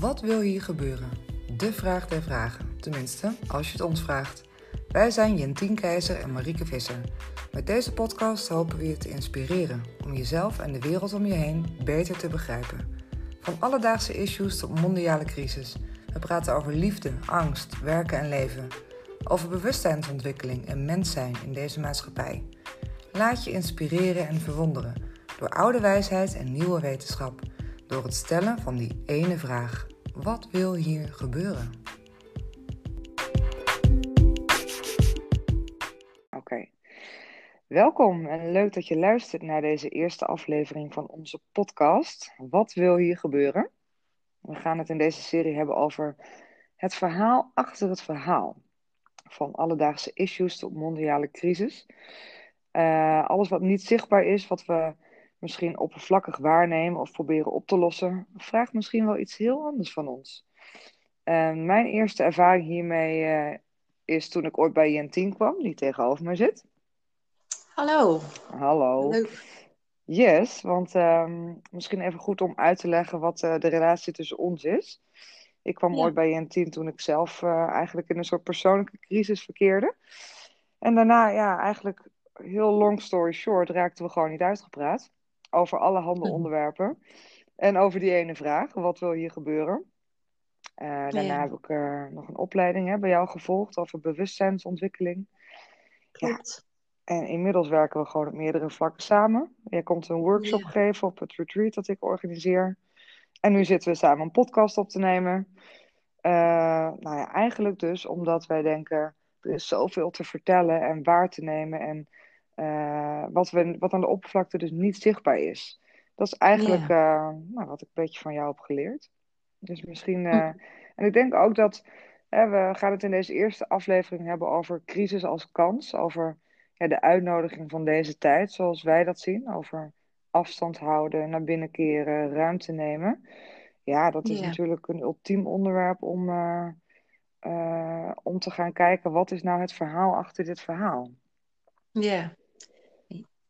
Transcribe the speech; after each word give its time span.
Wat 0.00 0.20
wil 0.20 0.40
hier 0.40 0.62
gebeuren? 0.62 1.10
De 1.56 1.72
vraag 1.72 2.08
der 2.08 2.22
vragen. 2.22 2.76
Tenminste, 2.80 3.32
als 3.46 3.66
je 3.66 3.72
het 3.72 3.80
ons 3.80 4.02
vraagt. 4.02 4.42
Wij 4.88 5.10
zijn 5.10 5.36
Jentien 5.36 5.74
Keizer 5.74 6.20
en 6.20 6.32
Marieke 6.32 6.66
Visser. 6.66 7.00
Met 7.52 7.66
deze 7.66 7.92
podcast 7.92 8.48
hopen 8.48 8.78
we 8.78 8.88
je 8.88 8.96
te 8.96 9.08
inspireren 9.08 9.82
om 10.04 10.14
jezelf 10.14 10.58
en 10.58 10.72
de 10.72 10.80
wereld 10.80 11.12
om 11.12 11.26
je 11.26 11.32
heen 11.32 11.66
beter 11.84 12.16
te 12.16 12.28
begrijpen. 12.28 12.98
Van 13.40 13.56
alledaagse 13.58 14.12
issues 14.12 14.58
tot 14.58 14.80
mondiale 14.80 15.24
crisis. 15.24 15.76
We 16.12 16.18
praten 16.18 16.54
over 16.54 16.74
liefde, 16.74 17.12
angst, 17.26 17.80
werken 17.80 18.18
en 18.18 18.28
leven. 18.28 18.68
Over 19.24 19.48
bewustzijnsontwikkeling 19.48 20.66
en 20.66 20.84
mens 20.84 21.10
zijn 21.10 21.36
in 21.44 21.52
deze 21.52 21.80
maatschappij. 21.80 22.44
Laat 23.12 23.44
je 23.44 23.50
inspireren 23.50 24.28
en 24.28 24.40
verwonderen 24.40 24.94
door 25.38 25.48
oude 25.48 25.80
wijsheid 25.80 26.34
en 26.34 26.52
nieuwe 26.52 26.80
wetenschap. 26.80 27.40
Door 27.86 28.02
het 28.02 28.14
stellen 28.14 28.58
van 28.58 28.76
die 28.76 29.02
ene 29.04 29.36
vraag: 29.36 29.86
wat 30.14 30.48
wil 30.50 30.74
hier 30.74 31.08
gebeuren? 31.12 31.72
Oké. 36.30 36.68
Welkom 37.66 38.26
en 38.26 38.52
leuk 38.52 38.72
dat 38.72 38.86
je 38.86 38.96
luistert 38.96 39.42
naar 39.42 39.60
deze 39.60 39.88
eerste 39.88 40.24
aflevering 40.24 40.92
van 40.92 41.06
onze 41.06 41.40
podcast. 41.52 42.34
Wat 42.36 42.72
wil 42.72 42.96
hier 42.96 43.18
gebeuren? 43.18 43.70
We 44.40 44.54
gaan 44.54 44.78
het 44.78 44.88
in 44.88 44.98
deze 44.98 45.22
serie 45.22 45.56
hebben 45.56 45.76
over 45.76 46.16
het 46.76 46.94
verhaal 46.94 47.50
achter 47.54 47.88
het 47.88 48.02
verhaal. 48.02 48.56
Van 49.28 49.52
alledaagse 49.52 50.10
issues 50.14 50.58
tot 50.58 50.74
mondiale 50.74 51.30
crisis. 51.30 51.86
Uh, 52.72 53.26
alles 53.26 53.48
wat 53.48 53.60
niet 53.60 53.82
zichtbaar 53.82 54.24
is, 54.24 54.46
wat 54.46 54.64
we 54.64 54.94
misschien 55.38 55.78
oppervlakkig 55.78 56.36
waarnemen 56.36 57.00
of 57.00 57.10
proberen 57.10 57.52
op 57.52 57.66
te 57.66 57.78
lossen, 57.78 58.26
vraagt 58.36 58.72
misschien 58.72 59.06
wel 59.06 59.18
iets 59.18 59.36
heel 59.36 59.64
anders 59.64 59.92
van 59.92 60.08
ons. 60.08 60.46
Uh, 61.24 61.52
mijn 61.52 61.86
eerste 61.86 62.22
ervaring 62.22 62.64
hiermee 62.64 63.24
uh, 63.24 63.58
is 64.04 64.28
toen 64.28 64.44
ik 64.44 64.58
ooit 64.58 64.72
bij 64.72 64.92
Jentien 64.92 65.34
kwam, 65.34 65.62
die 65.62 65.74
tegenover 65.74 66.24
me 66.24 66.36
zit. 66.36 66.64
Hallo. 67.74 68.20
Hallo. 68.50 69.08
Leuk. 69.08 69.54
Yes, 70.04 70.62
want 70.62 70.94
uh, 70.94 71.30
misschien 71.70 72.00
even 72.00 72.20
goed 72.20 72.40
om 72.40 72.52
uit 72.56 72.78
te 72.78 72.88
leggen 72.88 73.20
wat 73.20 73.42
uh, 73.42 73.58
de 73.58 73.68
relatie 73.68 74.12
tussen 74.12 74.38
ons 74.38 74.64
is. 74.64 75.02
Ik 75.62 75.74
kwam 75.74 75.94
ja. 75.94 76.02
ooit 76.02 76.14
bij 76.14 76.30
Jentien 76.30 76.70
toen 76.70 76.88
ik 76.88 77.00
zelf 77.00 77.42
uh, 77.42 77.68
eigenlijk 77.68 78.08
in 78.08 78.18
een 78.18 78.24
soort 78.24 78.42
persoonlijke 78.42 78.98
crisis 78.98 79.44
verkeerde. 79.44 79.94
En 80.78 80.94
daarna, 80.94 81.28
ja, 81.28 81.58
eigenlijk 81.58 82.08
heel 82.32 82.70
long 82.70 83.02
story 83.02 83.32
short, 83.32 83.70
raakten 83.70 84.04
we 84.04 84.10
gewoon 84.10 84.30
niet 84.30 84.40
uitgepraat. 84.40 85.10
Over 85.50 85.78
allerhande 85.78 86.30
onderwerpen. 86.30 86.98
En 87.56 87.76
over 87.76 88.00
die 88.00 88.14
ene 88.14 88.34
vraag, 88.34 88.72
wat 88.72 88.98
wil 88.98 89.12
hier 89.12 89.30
gebeuren? 89.30 89.84
Uh, 90.82 90.88
daarna 90.88 91.22
ja. 91.22 91.40
heb 91.40 91.52
ik 91.52 91.68
uh, 91.68 92.06
nog 92.10 92.28
een 92.28 92.36
opleiding 92.36 92.88
hè, 92.88 92.98
bij 92.98 93.10
jou 93.10 93.28
gevolgd 93.28 93.78
over 93.78 94.00
bewustzijnsontwikkeling. 94.00 95.26
Klopt. 96.12 96.66
Ja. 97.04 97.14
En 97.14 97.26
inmiddels 97.26 97.68
werken 97.68 98.00
we 98.00 98.06
gewoon 98.06 98.26
op 98.26 98.32
meerdere 98.32 98.70
vlakken 98.70 99.02
samen. 99.02 99.54
Jij 99.64 99.82
komt 99.82 100.08
een 100.08 100.16
workshop 100.16 100.60
ja. 100.60 100.68
geven 100.68 101.08
op 101.08 101.18
het 101.18 101.34
retreat 101.34 101.74
dat 101.74 101.88
ik 101.88 102.04
organiseer. 102.04 102.76
En 103.40 103.52
nu 103.52 103.64
zitten 103.64 103.90
we 103.90 103.98
samen 103.98 104.24
een 104.24 104.30
podcast 104.30 104.78
op 104.78 104.88
te 104.88 104.98
nemen. 104.98 105.48
Uh, 106.22 106.32
nou 106.98 107.16
ja, 107.16 107.32
eigenlijk 107.32 107.78
dus 107.78 108.06
omdat 108.06 108.46
wij 108.46 108.62
denken, 108.62 109.14
er 109.40 109.50
is 109.50 109.68
zoveel 109.68 110.10
te 110.10 110.24
vertellen 110.24 110.80
en 110.80 111.02
waar 111.02 111.28
te 111.28 111.42
nemen. 111.42 111.80
En 111.80 112.08
uh, 112.56 113.24
wat, 113.30 113.50
we, 113.50 113.76
wat 113.78 113.92
aan 113.92 114.00
de 114.00 114.06
oppervlakte 114.06 114.58
dus 114.58 114.70
niet 114.70 114.96
zichtbaar 114.96 115.38
is. 115.38 115.80
Dat 116.14 116.26
is 116.26 116.34
eigenlijk 116.34 116.88
yeah. 116.88 117.32
uh, 117.32 117.38
nou, 117.54 117.68
wat 117.68 117.82
ik 117.82 117.86
een 117.86 118.02
beetje 118.02 118.20
van 118.20 118.32
jou 118.32 118.48
heb 118.48 118.58
geleerd. 118.58 119.10
Dus 119.58 119.82
misschien. 119.82 120.24
Uh, 120.24 120.32
hm. 120.32 120.58
En 120.94 121.06
ik 121.06 121.12
denk 121.12 121.34
ook 121.34 121.54
dat. 121.54 121.84
Hè, 122.28 122.48
we 122.48 122.78
gaan 122.78 122.92
het 122.92 123.02
in 123.02 123.10
deze 123.10 123.32
eerste 123.32 123.68
aflevering 123.68 124.26
hebben 124.28 124.48
over 124.48 124.82
crisis 124.84 125.24
als 125.24 125.50
kans. 125.52 125.94
Over 125.94 126.36
ja, 126.72 126.88
de 126.88 127.00
uitnodiging 127.00 127.70
van 127.70 127.84
deze 127.84 128.18
tijd, 128.18 128.52
zoals 128.52 128.82
wij 128.82 129.04
dat 129.04 129.20
zien. 129.20 129.52
Over 129.54 129.92
afstand 130.30 130.78
houden, 130.78 131.30
naar 131.30 131.44
binnen 131.44 131.70
keren, 131.70 132.32
ruimte 132.32 132.72
nemen. 132.72 133.26
Ja, 133.82 134.10
dat 134.10 134.28
is 134.28 134.36
yeah. 134.36 134.46
natuurlijk 134.46 134.88
een 134.88 135.00
ultiem 135.00 135.46
onderwerp 135.46 136.02
om, 136.02 136.28
om 138.22 138.38
te 138.38 138.50
gaan 138.50 138.72
kijken. 138.72 139.12
Wat 139.12 139.30
is 139.30 139.42
nou 139.42 139.60
het 139.60 139.72
verhaal 139.72 140.14
achter 140.14 140.44
dit 140.44 140.60
verhaal? 140.60 141.10
Ja. 141.90 142.00
Yeah 142.00 142.28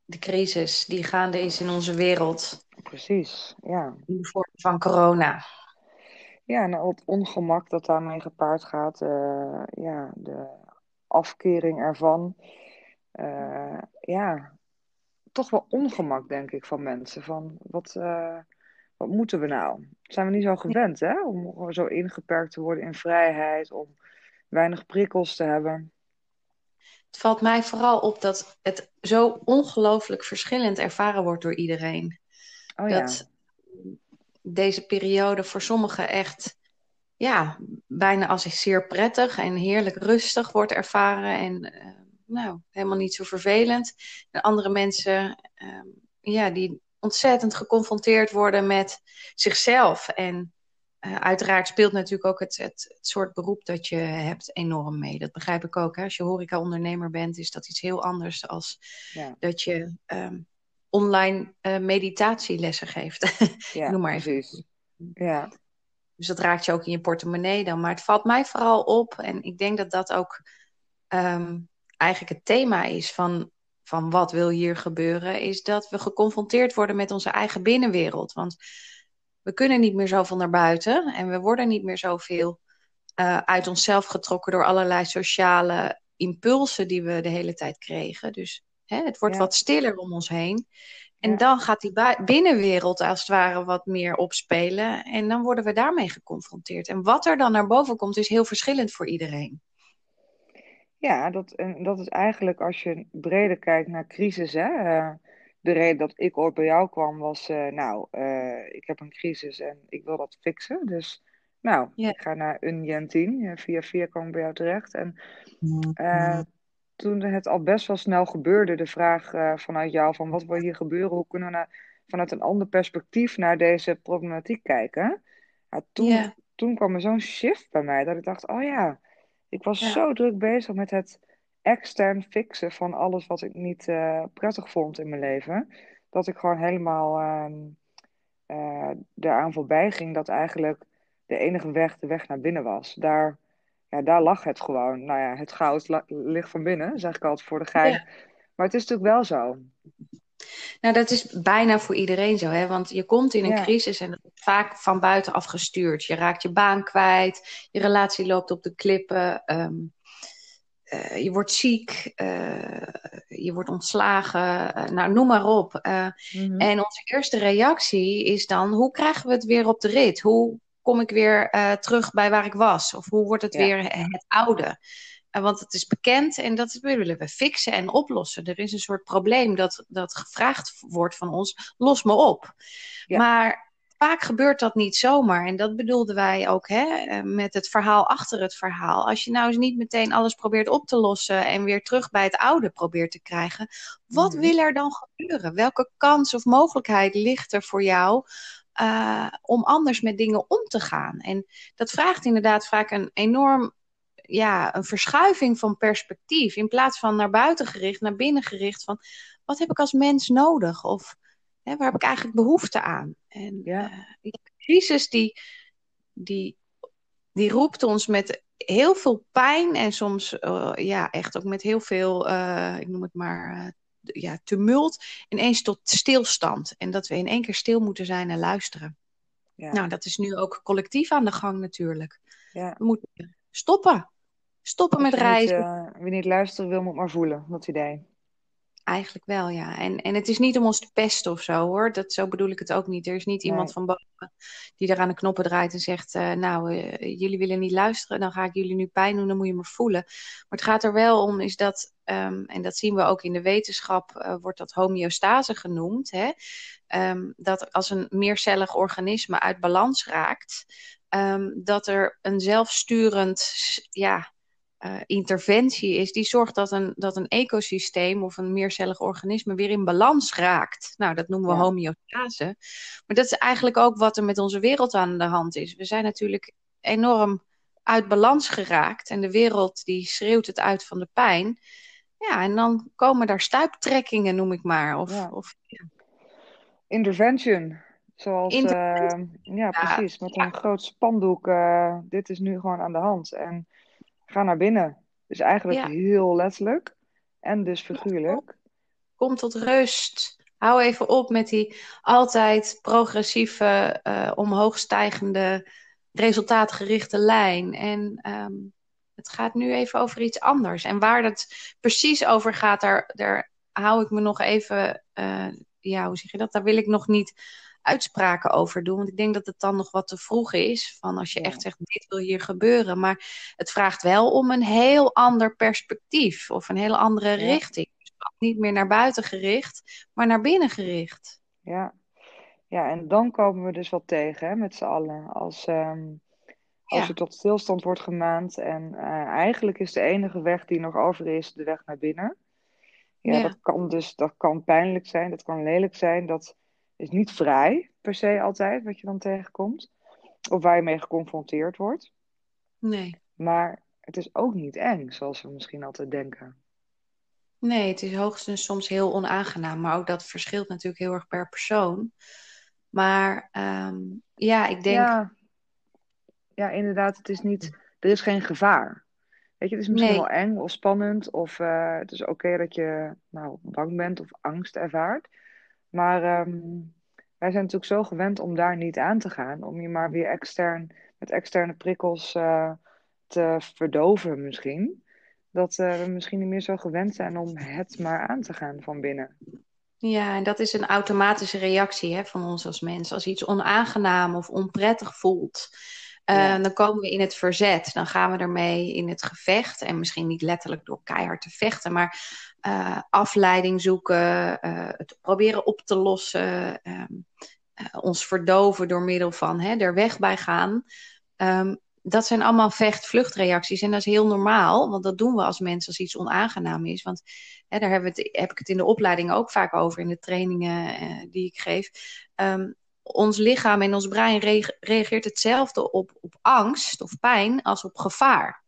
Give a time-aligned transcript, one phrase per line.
[0.06, 2.66] de crisis die gaande is in onze wereld.
[2.82, 3.94] Precies, ja.
[4.06, 5.44] In de vorm van corona.
[6.44, 9.00] Ja, en al het ongemak dat daarmee gepaard gaat.
[9.00, 10.46] Uh, ja, de
[11.06, 12.36] afkering ervan.
[13.12, 14.52] Uh, ja,
[15.32, 17.22] toch wel ongemak, denk ik, van mensen.
[17.22, 18.38] Van wat, uh,
[18.96, 19.88] wat moeten we nou?
[20.02, 21.24] Zijn we niet zo gewend, hè?
[21.24, 23.96] Om zo ingeperkt te worden in vrijheid, om
[24.48, 25.92] weinig prikkels te hebben.
[27.16, 32.20] Het valt mij vooral op dat het zo ongelooflijk verschillend ervaren wordt door iedereen.
[32.76, 33.00] Oh, ja.
[33.00, 33.30] Dat
[34.42, 36.56] deze periode voor sommigen echt
[37.16, 41.38] ja, bijna als zeer prettig en heerlijk rustig wordt ervaren.
[41.38, 41.92] En uh,
[42.24, 43.94] nou, helemaal niet zo vervelend.
[44.30, 45.82] En andere mensen uh,
[46.20, 49.00] ja, die ontzettend geconfronteerd worden met
[49.34, 50.08] zichzelf.
[50.08, 50.52] En
[51.06, 55.18] uh, uiteraard speelt natuurlijk ook het, het, het, soort beroep dat je hebt enorm mee.
[55.18, 55.96] Dat begrijp ik ook.
[55.96, 56.02] Hè?
[56.02, 58.62] Als je horeca-ondernemer bent, is dat iets heel anders dan
[59.12, 59.36] ja.
[59.38, 60.46] dat je um,
[60.88, 63.36] online uh, meditatielessen geeft.
[63.72, 64.32] Ja, Noem maar even.
[64.32, 64.64] precies.
[65.14, 65.52] Ja.
[66.14, 67.80] Dus dat raakt je ook in je portemonnee dan.
[67.80, 70.42] Maar het valt mij vooral op, en ik denk dat dat ook
[71.08, 73.50] um, eigenlijk het thema is van,
[73.82, 78.32] van wat wil hier gebeuren, is dat we geconfronteerd worden met onze eigen binnenwereld.
[78.32, 78.56] Want
[79.46, 82.60] we kunnen niet meer zoveel naar buiten en we worden niet meer zoveel
[83.20, 88.32] uh, uit onszelf getrokken door allerlei sociale impulsen die we de hele tijd kregen.
[88.32, 89.40] Dus hè, het wordt ja.
[89.40, 90.66] wat stiller om ons heen.
[91.20, 91.36] En ja.
[91.36, 91.92] dan gaat die
[92.24, 95.04] binnenwereld als het ware wat meer opspelen.
[95.04, 96.88] En dan worden we daarmee geconfronteerd.
[96.88, 99.60] En wat er dan naar boven komt, is heel verschillend voor iedereen.
[100.96, 104.52] Ja, dat, en dat is eigenlijk als je breder kijkt naar crisis.
[104.52, 104.98] Hè?
[104.98, 105.10] Uh,
[105.66, 109.10] de reden dat ik ooit bij jou kwam was, uh, nou, uh, ik heb een
[109.10, 110.86] crisis en ik wil dat fixen.
[110.86, 111.24] Dus,
[111.60, 113.58] nou, ik ga naar een Jentien.
[113.58, 114.94] Via via kwam ik bij jou terecht.
[114.94, 115.20] En
[116.00, 116.40] uh,
[116.96, 119.30] toen het al best wel snel gebeurde, de vraag
[119.60, 121.16] vanuit jou van wat wil hier gebeuren?
[121.16, 121.66] Hoe kunnen we nou
[122.06, 125.22] vanuit een ander perspectief naar deze problematiek kijken?
[125.92, 129.00] Toen, toen kwam er zo'n shift bij mij dat ik dacht, oh ja,
[129.48, 131.20] ik was zo druk bezig met het
[131.66, 135.68] extern fixen van alles wat ik niet uh, prettig vond in mijn leven,
[136.10, 137.20] dat ik gewoon helemaal
[138.46, 138.90] uh,
[139.20, 140.84] eraan voorbij ging dat eigenlijk
[141.26, 142.94] de enige weg de weg naar binnen was.
[142.94, 143.36] Daar,
[143.88, 145.04] ja, daar lag het gewoon.
[145.04, 147.92] Nou ja, het goud ligt van binnen, zeg ik altijd voor de gein.
[147.92, 148.04] Ja.
[148.54, 149.56] Maar het is natuurlijk wel zo.
[150.80, 152.66] Nou, dat is bijna voor iedereen zo, hè?
[152.66, 153.62] Want je komt in een Ja.
[153.62, 156.04] crisis en dat vaak van buitenaf gestuurd.
[156.04, 159.74] Je raakt je baan kwijt, je relatie loopt op de klippen, ehm,
[160.86, 162.86] eh, je wordt ziek, uh,
[163.26, 165.72] je wordt ontslagen, uh, nou noem maar op.
[165.82, 166.60] Mm-hmm.
[166.60, 170.20] En onze eerste reactie is dan: hoe krijgen we het weer op de rit?
[170.20, 171.50] Hoe kom ik weer
[171.80, 172.94] terug bij waar ik was?
[172.94, 173.60] Of hoe wordt het ja.
[173.60, 174.78] weer het oude?
[175.30, 178.44] want het is bekend en dat willen we fixen en oplossen.
[178.44, 182.54] Er is een soort probleem dat, dat gevraagd wordt van ons: los me op.
[183.06, 183.18] Ja.
[183.18, 183.65] Maar
[183.98, 185.46] vaak gebeurt dat niet zomaar.
[185.46, 189.08] En dat bedoelden wij ook hè, eh, met het verhaal achter het verhaal.
[189.08, 192.24] Als je nou eens niet meteen alles probeert op te lossen en weer terug bij
[192.24, 193.68] het oude probeert te krijgen,
[194.06, 194.40] wat mm.
[194.40, 195.54] wil er dan gebeuren?
[195.54, 198.24] Welke kans of mogelijkheid ligt er voor jou
[198.80, 201.18] uh, om anders met dingen om te gaan?
[201.18, 203.74] En dat vraagt inderdaad vaak een enorm.
[204.28, 206.56] Ja, een verschuiving van perspectief.
[206.56, 208.84] In plaats van naar buiten gericht, naar binnen gericht.
[208.84, 208.98] Van
[209.44, 210.84] wat heb ik als mens nodig?
[210.84, 211.16] Of
[211.66, 213.14] Hè, waar heb ik eigenlijk behoefte aan?
[213.28, 213.90] En ja.
[213.90, 215.40] uh, die crisis die,
[216.12, 216.56] die,
[217.32, 221.80] die roept ons met heel veel pijn en soms uh, ja, echt ook met heel
[221.80, 226.74] veel, uh, ik noem het maar, ja, tumult, ineens tot stilstand.
[226.78, 228.96] En dat we in één keer stil moeten zijn en luisteren.
[229.54, 229.72] Ja.
[229.72, 232.20] Nou, dat is nu ook collectief aan de gang natuurlijk.
[232.52, 232.74] Ja.
[232.78, 234.10] We moeten stoppen.
[234.62, 235.84] Stoppen met reizen.
[235.84, 238.06] Niet, wie niet luisteren wil, moet maar voelen, dat idee.
[238.86, 239.78] Eigenlijk wel, ja.
[239.78, 241.92] En, en het is niet om ons te pesten of zo hoor.
[241.92, 243.06] Dat, zo bedoel ik het ook niet.
[243.06, 244.32] Er is niet iemand van boven
[244.76, 248.20] die er aan de knoppen draait en zegt: uh, Nou, uh, jullie willen niet luisteren,
[248.20, 250.02] dan ga ik jullie nu pijn doen, dan moet je me voelen.
[250.04, 253.32] Maar het gaat er wel om, is dat, um, en dat zien we ook in
[253.32, 256.10] de wetenschap, uh, wordt dat homeostase genoemd.
[256.10, 256.30] Hè?
[257.10, 260.64] Um, dat als een meercellig organisme uit balans raakt,
[261.08, 263.52] um, dat er een zelfsturend,
[263.90, 264.34] ja
[264.80, 269.70] uh, interventie is, die zorgt dat een, dat een ecosysteem of een meercellig organisme weer
[269.70, 270.94] in balans raakt.
[270.96, 271.60] Nou, dat noemen we ja.
[271.60, 272.44] homeostase.
[273.06, 275.74] Maar dat is eigenlijk ook wat er met onze wereld aan de hand is.
[275.74, 277.42] We zijn natuurlijk enorm
[277.82, 281.58] uit balans geraakt en de wereld die schreeuwt het uit van de pijn.
[282.18, 284.98] Ja, en dan komen daar stuiptrekkingen, noem ik maar.
[284.98, 285.28] Of, ja.
[285.32, 285.84] of ja.
[286.86, 287.78] Intervention.
[288.16, 289.38] Zoals, Intervention.
[289.42, 290.18] Uh, ja, precies.
[290.18, 291.46] Met een groot spandoek.
[291.46, 293.32] Uh, dit is nu gewoon aan de hand.
[293.32, 293.68] En
[294.26, 295.04] ga naar binnen.
[295.26, 295.88] Dus eigenlijk ja.
[295.88, 296.96] heel letterlijk
[297.40, 298.56] en dus figuurlijk.
[299.14, 300.36] Kom tot rust.
[300.56, 305.70] Hou even op met die altijd progressieve, uh, omhoogstijgende,
[306.12, 307.74] resultaatgerichte lijn.
[307.74, 308.72] En um,
[309.14, 310.84] het gaat nu even over iets anders.
[310.84, 315.48] En waar het precies over gaat, daar, daar hou ik me nog even, uh,
[315.80, 316.52] ja, hoe zeg je dat?
[316.52, 317.32] Daar wil ik nog niet
[317.86, 318.96] uitspraken over doen.
[318.96, 320.96] Want ik denk dat het dan nog wat te vroeg is.
[321.00, 322.98] Van als je echt zegt, dit wil hier gebeuren.
[322.98, 326.50] Maar het vraagt wel om een heel ander perspectief.
[326.50, 327.36] Of een hele andere ja.
[327.36, 327.88] richting.
[327.98, 331.40] Dus niet meer naar buiten gericht, maar naar binnen gericht.
[331.60, 331.94] Ja,
[332.66, 335.32] ja en dan komen we dus wat tegen hè, met z'n allen.
[335.32, 336.20] Als, um,
[336.84, 337.08] als ja.
[337.08, 338.58] er tot stilstand wordt gemaand.
[338.58, 342.36] En uh, eigenlijk is de enige weg die nog over is, de weg naar binnen.
[343.20, 346.26] Ja, ja, dat kan dus dat kan pijnlijk zijn, dat kan lelijk zijn.
[346.26, 346.56] Dat
[346.96, 349.92] is niet vrij per se altijd wat je dan tegenkomt.
[350.50, 352.12] Of waar je mee geconfronteerd wordt.
[352.78, 353.20] Nee.
[353.34, 356.56] Maar het is ook niet eng, zoals we misschien altijd denken.
[357.58, 359.80] Nee, het is hoogstens soms heel onaangenaam.
[359.80, 362.12] Maar ook dat verschilt natuurlijk heel erg per persoon.
[362.88, 364.96] Maar um, ja, ik denk.
[364.96, 365.32] Ja.
[366.54, 367.70] ja, inderdaad, het is niet.
[367.98, 369.04] Er is geen gevaar.
[369.56, 370.20] Weet je, het is misschien nee.
[370.20, 371.30] wel eng of spannend.
[371.30, 375.28] Of uh, het is oké okay dat je nou, bang bent of angst ervaart.
[375.96, 376.94] Maar um,
[377.38, 379.62] wij zijn natuurlijk zo gewend om daar niet aan te gaan.
[379.62, 382.72] Om je maar weer extern, met externe prikkels uh,
[383.26, 385.04] te verdoven misschien.
[385.50, 388.82] Dat uh, we misschien niet meer zo gewend zijn om het maar aan te gaan
[388.82, 389.36] van binnen.
[389.96, 393.12] Ja, en dat is een automatische reactie hè, van ons als mens.
[393.12, 395.68] Als iets onaangenaam of onprettig voelt,
[396.34, 396.58] ja.
[396.58, 397.90] dan komen we in het verzet.
[397.92, 399.82] Dan gaan we ermee in het gevecht.
[399.82, 402.18] En misschien niet letterlijk door keihard te vechten, maar
[402.66, 407.26] uh, afleiding zoeken, uh, het proberen op te lossen, um,
[408.00, 410.84] ons verdoven door middel van hè, er weg bij gaan.
[411.36, 415.60] Um, dat zijn allemaal vecht-vluchtreacties en dat is heel normaal, want dat doen we als
[415.60, 417.02] mensen als iets onaangenaam is.
[417.02, 417.22] Want
[417.68, 421.30] hè, daar het, heb ik het in de opleiding ook vaak over, in de trainingen
[421.30, 421.90] die ik geef.
[423.12, 427.98] Ons lichaam en ons brein re reageert hetzelfde op, op angst of pijn als op
[427.98, 428.64] gevaar.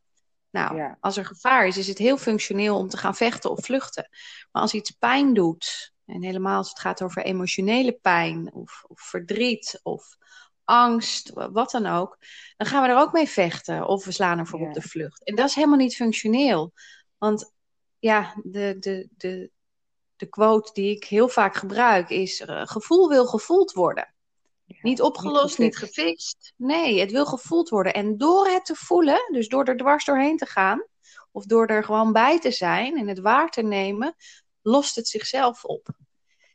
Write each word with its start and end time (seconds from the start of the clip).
Nou, 0.50 0.76
ja. 0.76 0.96
als 1.00 1.16
er 1.16 1.24
gevaar 1.24 1.66
is, 1.66 1.76
is 1.76 1.86
het 1.86 1.98
heel 1.98 2.16
functioneel 2.16 2.76
om 2.76 2.88
te 2.88 2.96
gaan 2.96 3.14
vechten 3.14 3.50
of 3.50 3.64
vluchten. 3.64 4.08
Maar 4.52 4.62
als 4.62 4.74
iets 4.74 4.90
pijn 4.90 5.34
doet, 5.34 5.92
en 6.04 6.22
helemaal 6.22 6.56
als 6.56 6.68
het 6.68 6.78
gaat 6.78 7.02
over 7.02 7.22
emotionele 7.22 7.92
pijn 7.92 8.52
of, 8.52 8.84
of 8.88 9.00
verdriet 9.00 9.80
of 9.82 10.16
angst, 10.64 11.30
wat 11.34 11.70
dan 11.70 11.86
ook, 11.86 12.18
dan 12.56 12.66
gaan 12.66 12.82
we 12.82 12.88
er 12.88 12.98
ook 12.98 13.12
mee 13.12 13.28
vechten 13.28 13.86
of 13.86 14.04
we 14.04 14.12
slaan 14.12 14.38
ervoor 14.38 14.60
ja. 14.60 14.66
op 14.66 14.74
de 14.74 14.82
vlucht. 14.82 15.24
En 15.24 15.34
dat 15.34 15.48
is 15.48 15.54
helemaal 15.54 15.78
niet 15.78 15.96
functioneel. 15.96 16.72
Want 17.18 17.52
ja, 17.98 18.34
de, 18.42 18.76
de, 18.78 19.08
de, 19.16 19.50
de 20.16 20.26
quote 20.26 20.72
die 20.72 20.96
ik 20.96 21.04
heel 21.04 21.28
vaak 21.28 21.56
gebruik 21.56 22.10
is: 22.10 22.40
uh, 22.40 22.66
gevoel 22.66 23.08
wil 23.08 23.26
gevoeld 23.26 23.72
worden. 23.72 24.14
Niet 24.82 25.02
opgelost, 25.02 25.58
niet 25.58 25.76
gefixt. 25.76 25.96
niet 25.96 26.06
gefixt. 26.06 26.52
Nee, 26.56 27.00
het 27.00 27.10
wil 27.10 27.26
gevoeld 27.26 27.68
worden. 27.68 27.94
En 27.94 28.18
door 28.18 28.46
het 28.46 28.64
te 28.64 28.74
voelen, 28.74 29.28
dus 29.32 29.48
door 29.48 29.64
er 29.64 29.76
dwars 29.76 30.04
doorheen 30.04 30.36
te 30.36 30.46
gaan, 30.46 30.86
of 31.32 31.44
door 31.44 31.66
er 31.66 31.84
gewoon 31.84 32.12
bij 32.12 32.40
te 32.40 32.50
zijn 32.50 32.96
en 32.96 33.08
het 33.08 33.20
waar 33.20 33.50
te 33.50 33.62
nemen, 33.62 34.14
lost 34.62 34.96
het 34.96 35.08
zichzelf 35.08 35.64
op. 35.64 35.88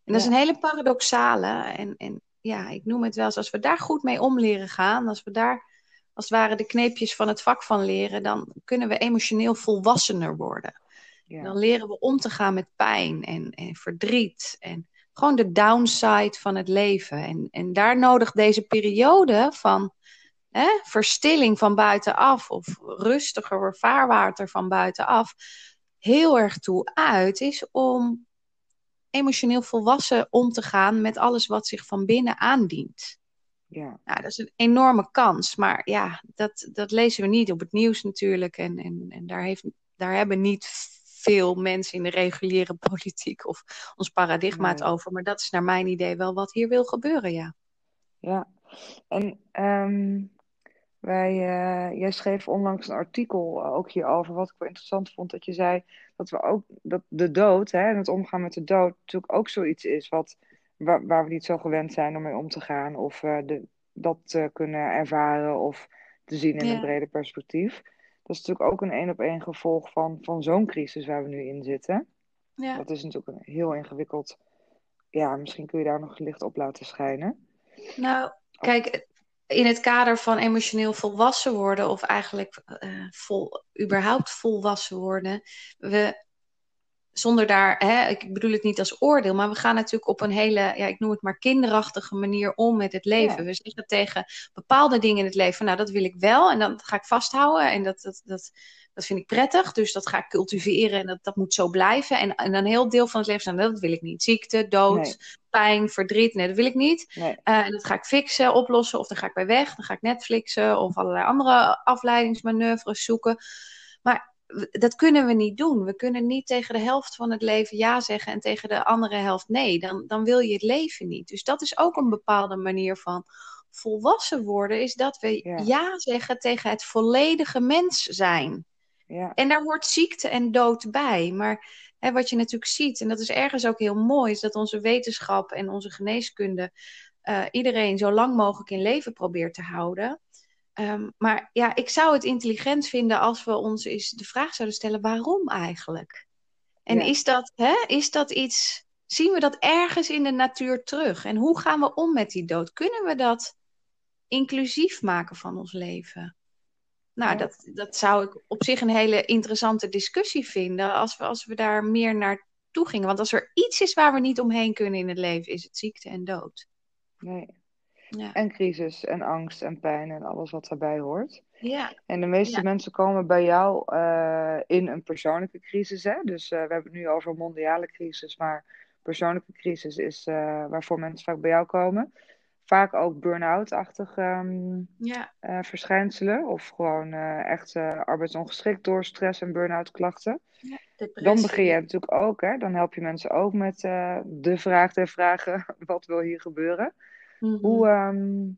En 0.04 0.14
dat 0.14 0.22
is 0.22 0.28
een 0.28 0.34
hele 0.34 0.58
paradoxale. 0.58 1.64
En, 1.64 1.96
en 1.98 2.22
ja, 2.42 2.70
ik 2.70 2.86
noem 2.86 3.04
het 3.04 3.16
wel 3.16 3.26
eens, 3.26 3.38
als 3.38 3.50
we 3.50 3.60
daar 3.60 3.78
goed 3.78 4.04
mee 4.04 4.22
om 4.22 4.40
leren 4.40 4.70
gaan, 4.70 5.08
als 5.08 5.24
we 5.24 5.32
daar 5.32 5.72
als 6.14 6.30
het 6.30 6.40
ware 6.40 6.56
de 6.56 6.66
kneepjes 6.66 7.16
van 7.16 7.28
het 7.28 7.42
vak 7.42 7.64
van 7.64 7.86
leren, 7.86 8.24
dan 8.24 8.54
kunnen 8.64 8.88
we 8.88 8.98
emotioneel 8.98 9.56
volwassener 9.56 10.38
worden. 10.38 10.82
Ja. 11.26 11.44
Dan 11.44 11.58
leren 11.58 11.88
we 11.88 12.00
om 12.00 12.18
te 12.18 12.30
gaan 12.30 12.54
met 12.54 12.68
pijn 12.76 13.24
en, 13.24 13.50
en 13.50 13.76
verdriet 13.76 14.56
en 14.60 14.88
gewoon 15.14 15.36
de 15.36 15.52
downside 15.52 16.38
van 16.40 16.56
het 16.56 16.68
leven. 16.68 17.18
En, 17.18 17.48
en 17.52 17.74
daar 17.74 18.00
nodigt 18.00 18.36
deze 18.36 18.62
periode 18.62 19.52
van 19.56 19.94
hè, 20.50 20.80
verstilling 20.84 21.58
van 21.58 21.76
buitenaf 21.76 22.50
of 22.50 22.66
rustiger 22.82 23.76
vaarwater 23.78 24.50
van 24.50 24.70
buitenaf 24.70 25.34
heel 25.98 26.40
erg 26.40 26.58
toe 26.58 26.92
uit, 26.94 27.40
is 27.40 27.68
om 27.72 28.26
emotioneel 29.10 29.62
volwassen 29.62 30.28
om 30.30 30.52
te 30.52 30.62
gaan 30.62 31.02
met 31.02 31.18
alles 31.18 31.48
wat 31.48 31.68
zich 31.68 31.86
van 31.86 32.06
binnen 32.06 32.40
aandient. 32.40 33.18
Ja. 33.66 34.00
Nou, 34.04 34.22
dat 34.22 34.32
is 34.32 34.38
een 34.38 34.52
enorme 34.56 35.12
kans. 35.12 35.56
Maar 35.56 35.82
ja, 35.84 36.24
dat, 36.36 36.70
dat 36.72 36.92
lezen 36.92 37.24
we 37.24 37.30
niet 37.30 37.52
op 37.52 37.60
het 37.60 37.72
nieuws 37.72 38.04
natuurlijk. 38.04 38.58
En, 38.58 38.78
en, 38.78 39.06
en 39.10 39.28
daar, 39.28 39.44
heeft, 39.44 39.64
daar 39.96 40.16
hebben 40.16 40.42
niet 40.42 40.70
veel 41.24 41.56
mensen 41.56 41.98
in 41.98 42.04
de 42.04 42.10
reguliere 42.10 42.74
politiek 42.90 43.48
of 43.48 43.64
ons 43.96 44.10
paradigma 44.10 44.70
het 44.70 44.84
over. 44.84 45.12
Maar 45.12 45.24
dat 45.24 45.40
is 45.40 45.50
naar 45.50 45.64
mijn 45.64 45.88
idee 45.88 46.16
wel 46.16 46.34
wat 46.34 46.54
hier 46.54 46.68
wil 46.68 46.84
gebeuren, 46.84 47.34
ja. 47.34 47.56
Ja, 48.20 48.48
en 49.08 49.40
um, 49.52 50.32
wij, 51.00 51.34
uh, 51.34 52.00
jij 52.00 52.12
schreef 52.12 52.48
onlangs 52.48 52.88
een 52.88 52.96
artikel 52.96 53.66
ook 53.66 53.92
hierover, 53.92 54.34
wat 54.34 54.50
ik 54.50 54.56
wel 54.58 54.68
interessant 54.68 55.12
vond, 55.12 55.32
dat 55.32 55.46
je 55.46 55.54
zei 55.54 55.84
dat 56.16 56.30
we 56.30 56.42
ook 56.42 56.64
dat 56.82 57.02
de 57.08 57.32
dood 57.32 57.72
hè, 57.72 57.90
en 57.90 57.98
het 57.98 58.08
omgaan 58.08 58.42
met 58.42 58.54
de 58.54 58.64
dood 58.64 58.96
natuurlijk 59.00 59.34
ook 59.34 59.50
zoiets 59.50 59.84
is 59.84 60.10
wat, 60.10 60.38
waar, 60.78 61.08
waar 61.08 61.24
we 61.24 61.30
niet 61.30 61.46
zo 61.46 61.58
gewend 61.58 61.94
zijn 61.94 62.16
om 62.16 62.22
mee 62.22 62.38
om 62.38 62.50
te 62.50 62.62
gaan 62.62 62.96
of 62.96 63.24
uh, 63.24 63.38
de, 63.46 63.68
dat 63.94 64.18
te 64.24 64.50
kunnen 64.54 64.92
ervaren 64.92 65.60
of 65.60 65.88
te 66.26 66.38
zien 66.38 66.58
in 66.58 66.70
een 66.70 66.82
breder 66.82 67.08
perspectief. 67.08 67.82
Dat 68.24 68.36
is 68.36 68.42
natuurlijk 68.46 68.72
ook 68.72 68.82
een 68.82 68.92
één 68.92 69.10
op 69.10 69.20
één 69.20 69.42
gevolg 69.42 69.92
van, 69.92 70.18
van 70.22 70.44
zo'n 70.44 70.66
crisis 70.66 71.06
waar 71.06 71.24
we 71.24 71.30
nu 71.30 71.48
in 71.48 71.64
zitten. 71.64 72.08
Ja. 72.56 72.78
Dat 72.78 72.90
is 72.90 73.04
natuurlijk 73.04 73.38
een 73.38 73.54
heel 73.54 73.74
ingewikkeld. 73.74 74.38
Ja, 75.10 75.36
misschien 75.36 75.66
kun 75.66 75.80
je 75.80 75.86
daar 75.86 76.00
nog 76.00 76.20
licht 76.20 76.42
op 76.42 76.56
laten 76.56 76.86
schijnen. 76.86 77.48
Nou, 77.96 78.32
kijk, 78.52 79.08
in 79.48 79.66
het 79.66 79.80
kader 79.80 80.18
van 80.18 80.38
emotioneel 80.38 80.94
volwassen 80.94 81.54
worden, 81.54 81.90
of 81.90 82.02
eigenlijk 82.02 82.64
uh, 82.80 83.08
vol, 83.10 83.64
überhaupt 83.82 84.30
volwassen 84.30 84.98
worden, 84.98 85.42
we 85.78 86.23
zonder 87.14 87.48
daar, 87.48 87.76
hè, 87.78 88.10
ik 88.10 88.34
bedoel 88.34 88.52
het 88.52 88.64
niet 88.64 88.80
als 88.80 89.02
oordeel, 89.02 89.34
maar 89.34 89.50
we 89.50 89.56
gaan 89.56 89.76
natuurlijk 89.76 90.08
op 90.08 90.22
een 90.22 90.32
hele, 90.32 90.60
ja, 90.60 90.86
ik 90.86 91.00
noem 91.00 91.12
het 91.12 91.22
maar 91.22 91.38
kinderachtige 91.38 92.16
manier 92.16 92.54
om 92.56 92.78
met 92.78 92.92
het 92.94 93.06
leven. 93.06 93.46
We 93.46 93.54
zeggen 93.54 93.86
tegen 93.88 94.26
bepaalde 94.54 95.00
dingen 95.00 95.18
in 95.18 95.26
het 95.26 95.36
leven, 95.36 95.66
nou 95.66 95.78
dat 95.78 95.90
wil 95.90 96.04
ik 96.04 96.16
wel 96.18 96.52
en 96.52 96.60
dat 96.60 96.84
ga 96.84 96.96
ik 96.96 97.06
vasthouden 97.06 97.72
en 97.72 97.84
dat, 97.84 98.02
dat, 98.02 98.22
dat, 98.26 98.52
dat 98.94 99.06
vind 99.06 99.20
ik 99.20 99.26
prettig, 99.26 99.72
dus 99.72 99.94
dat 99.94 100.08
ga 100.08 100.18
ik 100.18 100.28
cultiveren 100.28 101.00
en 101.00 101.06
dat, 101.06 101.20
dat 101.22 101.36
moet 101.36 101.54
zo 101.54 101.70
blijven. 101.70 102.20
En, 102.20 102.36
en 102.36 102.54
een 102.54 102.66
heel 102.66 102.90
deel 102.90 103.08
van 103.08 103.20
het 103.20 103.30
leven, 103.30 103.56
nou, 103.56 103.72
dat 103.72 103.80
wil 103.80 103.92
ik 103.92 104.02
niet. 104.02 104.24
Ziekte, 104.24 104.68
dood, 104.68 105.18
pijn, 105.50 105.90
verdriet, 105.90 106.34
nee, 106.34 106.48
dat 106.48 106.56
wil 106.56 106.66
ik 106.66 106.76
niet. 106.76 107.14
Nee. 107.16 107.32
Uh, 107.44 107.66
en 107.66 107.72
dat 107.72 107.86
ga 107.86 107.94
ik 107.94 108.04
fixen, 108.06 108.54
oplossen 108.54 109.00
of 109.00 109.08
dan 109.08 109.18
ga 109.18 109.28
ik 109.28 109.34
bij 109.34 109.46
weg, 109.46 109.76
dan 109.76 109.86
ga 109.86 109.94
ik 109.94 110.02
Netflixen 110.02 110.78
of 110.78 110.98
allerlei 110.98 111.26
andere 111.26 111.84
afleidingsmanoeuvres 111.84 113.04
zoeken. 113.04 113.38
Maar 114.02 114.33
dat 114.72 114.96
kunnen 114.96 115.26
we 115.26 115.34
niet 115.34 115.58
doen. 115.58 115.84
We 115.84 115.96
kunnen 115.96 116.28
niet 116.28 116.48
tegen 116.48 116.76
de 116.76 116.82
helft 116.82 117.16
van 117.16 117.32
het 117.32 117.42
leven 117.42 117.78
ja 117.78 118.02
zeggen 118.02 118.34
en 118.34 118.40
tegen 118.40 118.70
de 118.70 118.86
andere 118.86 119.16
helft 119.16 119.48
nee. 119.48 119.80
Dan, 119.80 120.04
dan 120.08 120.24
wil 120.24 120.40
je 120.40 120.54
het 120.54 120.62
leven 120.62 121.08
niet. 121.08 121.28
Dus 121.28 121.44
dat 121.44 121.62
is 121.62 121.78
ook 121.78 121.96
een 121.96 122.10
bepaalde 122.10 122.56
manier 122.56 122.98
van 122.98 123.26
volwassen 123.70 124.44
worden, 124.44 124.82
is 124.82 124.94
dat 124.94 125.18
we 125.20 125.62
ja, 125.66 126.00
zeggen 126.00 126.40
tegen 126.40 126.70
het 126.70 126.84
volledige 126.84 127.60
mens 127.60 128.02
zijn. 128.02 128.66
Ja. 129.08 129.32
En 129.34 129.50
daar 129.50 129.64
hoort 129.64 129.86
ziekte 129.86 130.28
en 130.28 130.52
dood 130.52 130.92
bij. 130.92 131.32
Maar 131.32 131.68
hè, 132.00 132.12
wat 132.12 132.30
je 132.30 132.36
natuurlijk 132.36 132.72
ziet, 132.72 133.02
en 133.02 133.08
dat 133.08 133.20
is 133.20 133.30
ergens 133.30 133.66
ook 133.66 133.80
heel 133.80 133.96
mooi, 133.96 134.32
is 134.32 134.40
dat 134.40 134.56
onze 134.56 134.80
wetenschap 134.80 135.52
en 135.52 135.70
onze 135.70 135.92
geneeskunde 135.92 136.72
uh, 137.24 137.46
iedereen 137.52 137.98
zo 137.98 138.12
lang 138.12 138.36
mogelijk 138.36 138.70
in 138.70 138.82
leven 138.82 139.14
probeert 139.14 139.54
te 139.54 139.62
houden. 139.62 140.22
Um, 140.80 141.14
maar 141.18 141.50
ja, 141.52 141.76
ik 141.76 141.90
zou 141.90 142.14
het 142.14 142.24
intelligent 142.24 142.88
vinden 142.88 143.20
als 143.20 143.44
we 143.44 143.56
ons 143.56 143.86
eens 143.86 144.10
de 144.10 144.24
vraag 144.24 144.54
zouden 144.54 144.78
stellen: 144.78 145.02
waarom 145.02 145.48
eigenlijk? 145.48 146.28
En 146.84 147.02
is, 147.02 147.24
dat, 147.24 147.52
hè, 147.56 147.84
is 147.88 148.12
dat 148.12 148.32
iets. 148.32 148.86
Zien 149.06 149.32
we 149.34 149.40
dat 149.40 149.56
ergens 149.60 150.10
in 150.10 150.24
de 150.24 150.32
natuur 150.32 150.84
terug? 150.84 151.26
En 151.26 151.36
hoe 151.36 151.60
gaan 151.60 151.80
we 151.80 151.94
om 151.94 152.14
met 152.14 152.30
die 152.30 152.46
dood? 152.46 152.74
Kunnen 152.74 153.04
we 153.04 153.16
dat 153.16 153.56
inclusief 154.28 155.02
maken 155.02 155.36
van 155.36 155.58
ons 155.58 155.72
leven? 155.72 156.36
Nou, 157.14 157.38
dat, 157.38 157.70
dat 157.74 157.96
zou 157.96 158.26
ik 158.26 158.44
op 158.48 158.64
zich 158.64 158.82
een 158.82 158.90
hele 158.90 159.26
interessante 159.26 159.90
discussie 159.90 160.48
vinden 160.48 160.94
als 160.94 161.18
we, 161.18 161.24
als 161.24 161.46
we 161.46 161.56
daar 161.56 161.84
meer 161.84 162.16
naartoe 162.16 162.88
gingen. 162.88 163.08
Want 163.08 163.20
als 163.20 163.32
er 163.32 163.52
iets 163.54 163.82
is 163.82 163.94
waar 163.94 164.14
we 164.14 164.20
niet 164.20 164.40
omheen 164.40 164.74
kunnen 164.74 165.00
in 165.00 165.10
het 165.10 165.18
leven, 165.18 165.54
is 165.54 165.64
het 165.64 165.78
ziekte 165.78 166.10
en 166.10 166.24
dood. 166.24 166.68
Nee, 167.18 167.63
ja. 168.18 168.34
En 168.34 168.50
crisis 168.50 169.06
en 169.06 169.22
angst 169.22 169.62
en 169.62 169.80
pijn 169.80 170.12
en 170.12 170.24
alles 170.24 170.52
wat 170.52 170.68
daarbij 170.68 171.00
hoort. 171.00 171.44
Ja. 171.60 171.94
En 172.06 172.22
de 172.22 172.28
meeste 172.28 172.64
mensen 172.64 172.92
komen 172.92 173.28
bij 173.28 173.44
jou 173.44 173.96
uh, 173.96 174.58
in 174.68 174.88
een 174.88 175.04
persoonlijke 175.04 175.60
crisis. 175.60 176.04
Hè? 176.04 176.16
Dus 176.24 176.52
uh, 176.52 176.60
we 176.66 176.74
hebben 176.74 176.92
het 176.92 177.02
nu 177.02 177.08
over 177.10 177.32
een 177.32 177.38
mondiale 177.38 177.88
crisis, 177.88 178.38
maar 178.38 178.66
persoonlijke 179.02 179.52
crisis 179.52 179.98
is 179.98 180.28
uh, 180.28 180.36
waarvoor 180.70 181.00
mensen 181.00 181.26
vaak 181.26 181.42
bij 181.42 181.50
jou 181.50 181.66
komen. 181.66 182.14
Vaak 182.66 182.94
ook 182.94 183.20
burn-out-achtige 183.20 184.22
um, 184.22 184.88
ja. 184.98 185.34
verschijnselen. 185.62 186.48
Of 186.48 186.68
gewoon 186.68 187.14
echt 187.44 187.76
arbeidsongeschikt 188.06 188.84
door 188.84 189.06
stress 189.06 189.42
en 189.42 189.54
burn-out 189.54 189.92
klachten. 189.92 190.40
Ja, 190.58 190.78
dan 191.14 191.42
begin 191.42 191.64
je 191.64 191.74
natuurlijk 191.74 192.14
ook, 192.14 192.42
hè? 192.42 192.58
dan 192.58 192.74
help 192.74 192.94
je 192.94 193.02
mensen 193.02 193.30
ook 193.30 193.54
met 193.54 193.80
de 194.26 194.54
vraag 194.58 194.94
der 194.94 195.08
vragen: 195.08 195.66
wat 195.86 196.06
wil 196.06 196.20
hier 196.20 196.42
gebeuren? 196.42 196.94
Hoe, 197.62 197.88
um, 197.88 198.58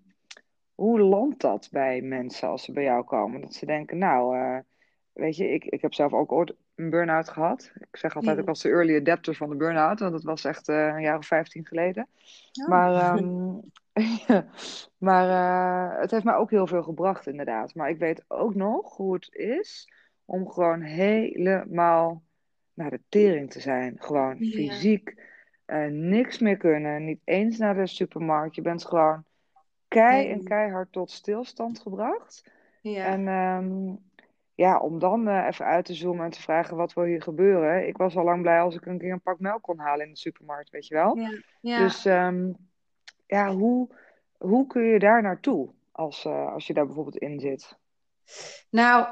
hoe 0.75 0.99
landt 0.99 1.41
dat 1.41 1.69
bij 1.71 2.01
mensen 2.01 2.47
als 2.47 2.63
ze 2.63 2.71
bij 2.71 2.83
jou 2.83 3.03
komen? 3.03 3.41
Dat 3.41 3.53
ze 3.53 3.65
denken, 3.65 3.97
nou, 3.97 4.37
uh, 4.37 4.57
weet 5.13 5.35
je, 5.35 5.49
ik, 5.49 5.65
ik 5.65 5.81
heb 5.81 5.93
zelf 5.93 6.13
ook 6.13 6.31
ooit 6.31 6.55
een 6.75 6.89
burn-out 6.89 7.29
gehad. 7.29 7.71
Ik 7.79 7.97
zeg 7.97 8.15
altijd, 8.15 8.37
ik 8.37 8.45
was 8.45 8.61
de 8.61 8.69
early 8.69 8.95
adapter 8.95 9.35
van 9.35 9.49
de 9.49 9.55
burn-out, 9.55 9.99
want 9.99 10.11
dat 10.11 10.23
was 10.23 10.45
echt 10.45 10.69
uh, 10.69 10.87
een 10.87 11.01
jaar 11.01 11.17
of 11.17 11.25
vijftien 11.25 11.65
geleden. 11.65 12.07
Oh. 12.61 12.67
Maar, 12.67 13.17
um, 13.17 13.61
maar 15.07 15.27
uh, 15.27 16.01
het 16.01 16.11
heeft 16.11 16.23
mij 16.23 16.35
ook 16.35 16.49
heel 16.49 16.67
veel 16.67 16.83
gebracht, 16.83 17.27
inderdaad. 17.27 17.75
Maar 17.75 17.89
ik 17.89 17.97
weet 17.97 18.25
ook 18.27 18.55
nog 18.55 18.95
hoe 18.95 19.13
het 19.13 19.33
is 19.35 19.89
om 20.25 20.49
gewoon 20.49 20.81
helemaal 20.81 22.23
naar 22.73 22.89
de 22.89 23.01
tering 23.09 23.51
te 23.51 23.59
zijn. 23.59 23.95
Gewoon 23.97 24.37
fysiek 24.37 25.15
uh, 25.67 25.85
niks 25.87 26.39
meer 26.39 26.57
kunnen, 26.57 27.05
niet 27.05 27.21
eens 27.23 27.57
naar 27.57 27.75
de 27.75 27.87
supermarkt. 27.87 28.55
Je 28.55 28.61
bent 28.61 28.85
gewoon 28.85 29.23
kei 29.87 30.31
en 30.31 30.43
keihard 30.43 30.91
tot 30.91 31.11
stilstand 31.11 31.79
gebracht. 31.79 32.51
Ja. 32.81 33.05
En 33.05 33.27
um, 33.27 33.99
ja, 34.53 34.79
om 34.79 34.99
dan 34.99 35.27
uh, 35.27 35.45
even 35.47 35.65
uit 35.65 35.85
te 35.85 35.93
zoomen 35.93 36.25
en 36.25 36.31
te 36.31 36.41
vragen 36.41 36.77
wat 36.77 36.93
wil 36.93 37.03
hier 37.03 37.21
gebeuren. 37.21 37.87
Ik 37.87 37.97
was 37.97 38.15
al 38.15 38.23
lang 38.23 38.41
blij 38.41 38.61
als 38.61 38.75
ik 38.75 38.85
een 38.85 38.97
keer 38.97 39.11
een 39.11 39.21
pak 39.21 39.39
melk 39.39 39.61
kon 39.61 39.79
halen 39.79 40.05
in 40.05 40.11
de 40.11 40.17
supermarkt, 40.17 40.69
weet 40.69 40.87
je 40.87 40.95
wel. 40.95 41.17
Ja. 41.17 41.29
Ja. 41.61 41.79
Dus 41.79 42.05
um, 42.05 42.55
ja, 43.25 43.53
hoe, 43.53 43.89
hoe 44.37 44.67
kun 44.67 44.83
je 44.83 44.99
daar 44.99 45.21
naartoe 45.21 45.73
als, 45.91 46.25
uh, 46.25 46.53
als 46.53 46.67
je 46.67 46.73
daar 46.73 46.85
bijvoorbeeld 46.85 47.17
in 47.17 47.39
zit? 47.39 47.77
Nou, 48.69 49.07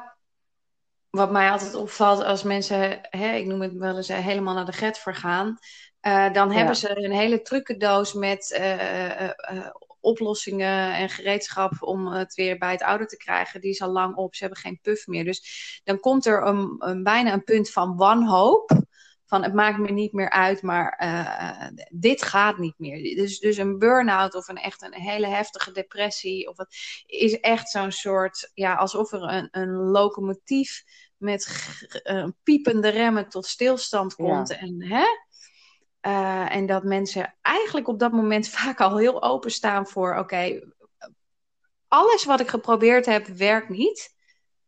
wat 1.10 1.32
mij 1.32 1.52
altijd 1.52 1.76
opvalt 1.76 2.24
als 2.24 2.44
mensen, 2.44 3.00
hè, 3.02 3.34
ik 3.36 3.46
noem 3.46 3.62
het 3.62 3.74
wel 3.74 3.96
eens, 3.96 4.08
helemaal 4.08 4.54
naar 4.54 4.66
de 4.66 4.72
get 4.72 4.98
vergaan. 4.98 5.58
Uh, 6.08 6.34
dan 6.34 6.52
hebben 6.52 6.76
ze 6.76 7.04
een 7.04 7.12
hele 7.12 7.42
trucendoos 7.42 8.14
met 8.14 8.58
uh, 8.60 9.22
uh, 9.22 9.30
oplossingen 10.00 10.94
en 10.94 11.10
gereedschap 11.10 11.72
om 11.80 12.08
het 12.08 12.34
weer 12.34 12.58
bij 12.58 12.72
het 12.72 12.84
oude 12.84 13.06
te 13.06 13.18
krijgen. 13.18 13.62
Die 13.62 13.70
is 13.70 13.82
al 13.82 13.90
lang 13.90 14.16
op, 14.16 14.36
ze 14.36 14.44
hebben 14.44 14.62
geen 14.62 14.80
puff 14.82 15.08
meer. 15.08 15.24
Dus 15.24 15.82
dan 15.84 16.00
komt 16.00 16.26
er 16.26 16.48
een, 16.48 16.76
een 16.80 17.04
bijna 17.04 17.34
een 17.34 17.44
punt 17.44 17.72
van 17.72 17.98
wanhoop. 17.98 18.82
Van 19.26 19.44
het 19.44 19.54
maakt 19.54 19.78
me 19.78 19.92
niet 19.92 20.14
meer 20.14 20.30
uit, 20.30 20.62
maar 20.62 21.14
dit 21.90 22.24
gaat 22.24 22.58
niet 22.58 22.74
meer. 22.78 23.16
Dus, 23.16 23.40
dus 23.40 23.58
een 23.58 23.78
burn-out 23.80 24.36
of 24.36 24.48
een 24.48 24.58
echt 24.58 24.82
een 24.82 24.94
hele 24.94 25.28
heftige 25.28 25.72
depressie. 25.72 26.50
Of 26.50 26.58
het 26.58 27.04
is 27.06 27.40
echt 27.40 27.70
zo'n 27.70 27.92
soort, 27.92 28.52
ja, 28.54 28.76
alsof 28.76 29.12
er 29.12 29.22
een, 29.22 29.48
een 29.52 29.74
locomotief 29.74 30.84
met 31.18 31.48
piepende 32.44 32.90
remmen 32.90 33.30
tot 33.30 33.46
stilstand 33.46 34.16
komt. 34.16 34.58
En 34.58 34.84
hè? 34.84 35.06
Eh, 36.04 36.56
en 36.56 36.66
dat 36.66 36.84
mensen 36.84 37.36
eigenlijk 37.42 37.88
op 37.88 38.00
dat 38.00 38.12
moment 38.12 38.50
vaak 38.58 38.82
al 38.82 38.98
heel 38.98 39.24
openstaan 39.24 39.88
voor: 39.88 40.16
oké, 40.18 40.62
alles 41.88 42.26
wat 42.26 42.40
ik 42.40 42.48
geprobeerd 42.48 43.06
heb 43.06 43.28
werkt 43.28 43.70
niet. 43.70 44.16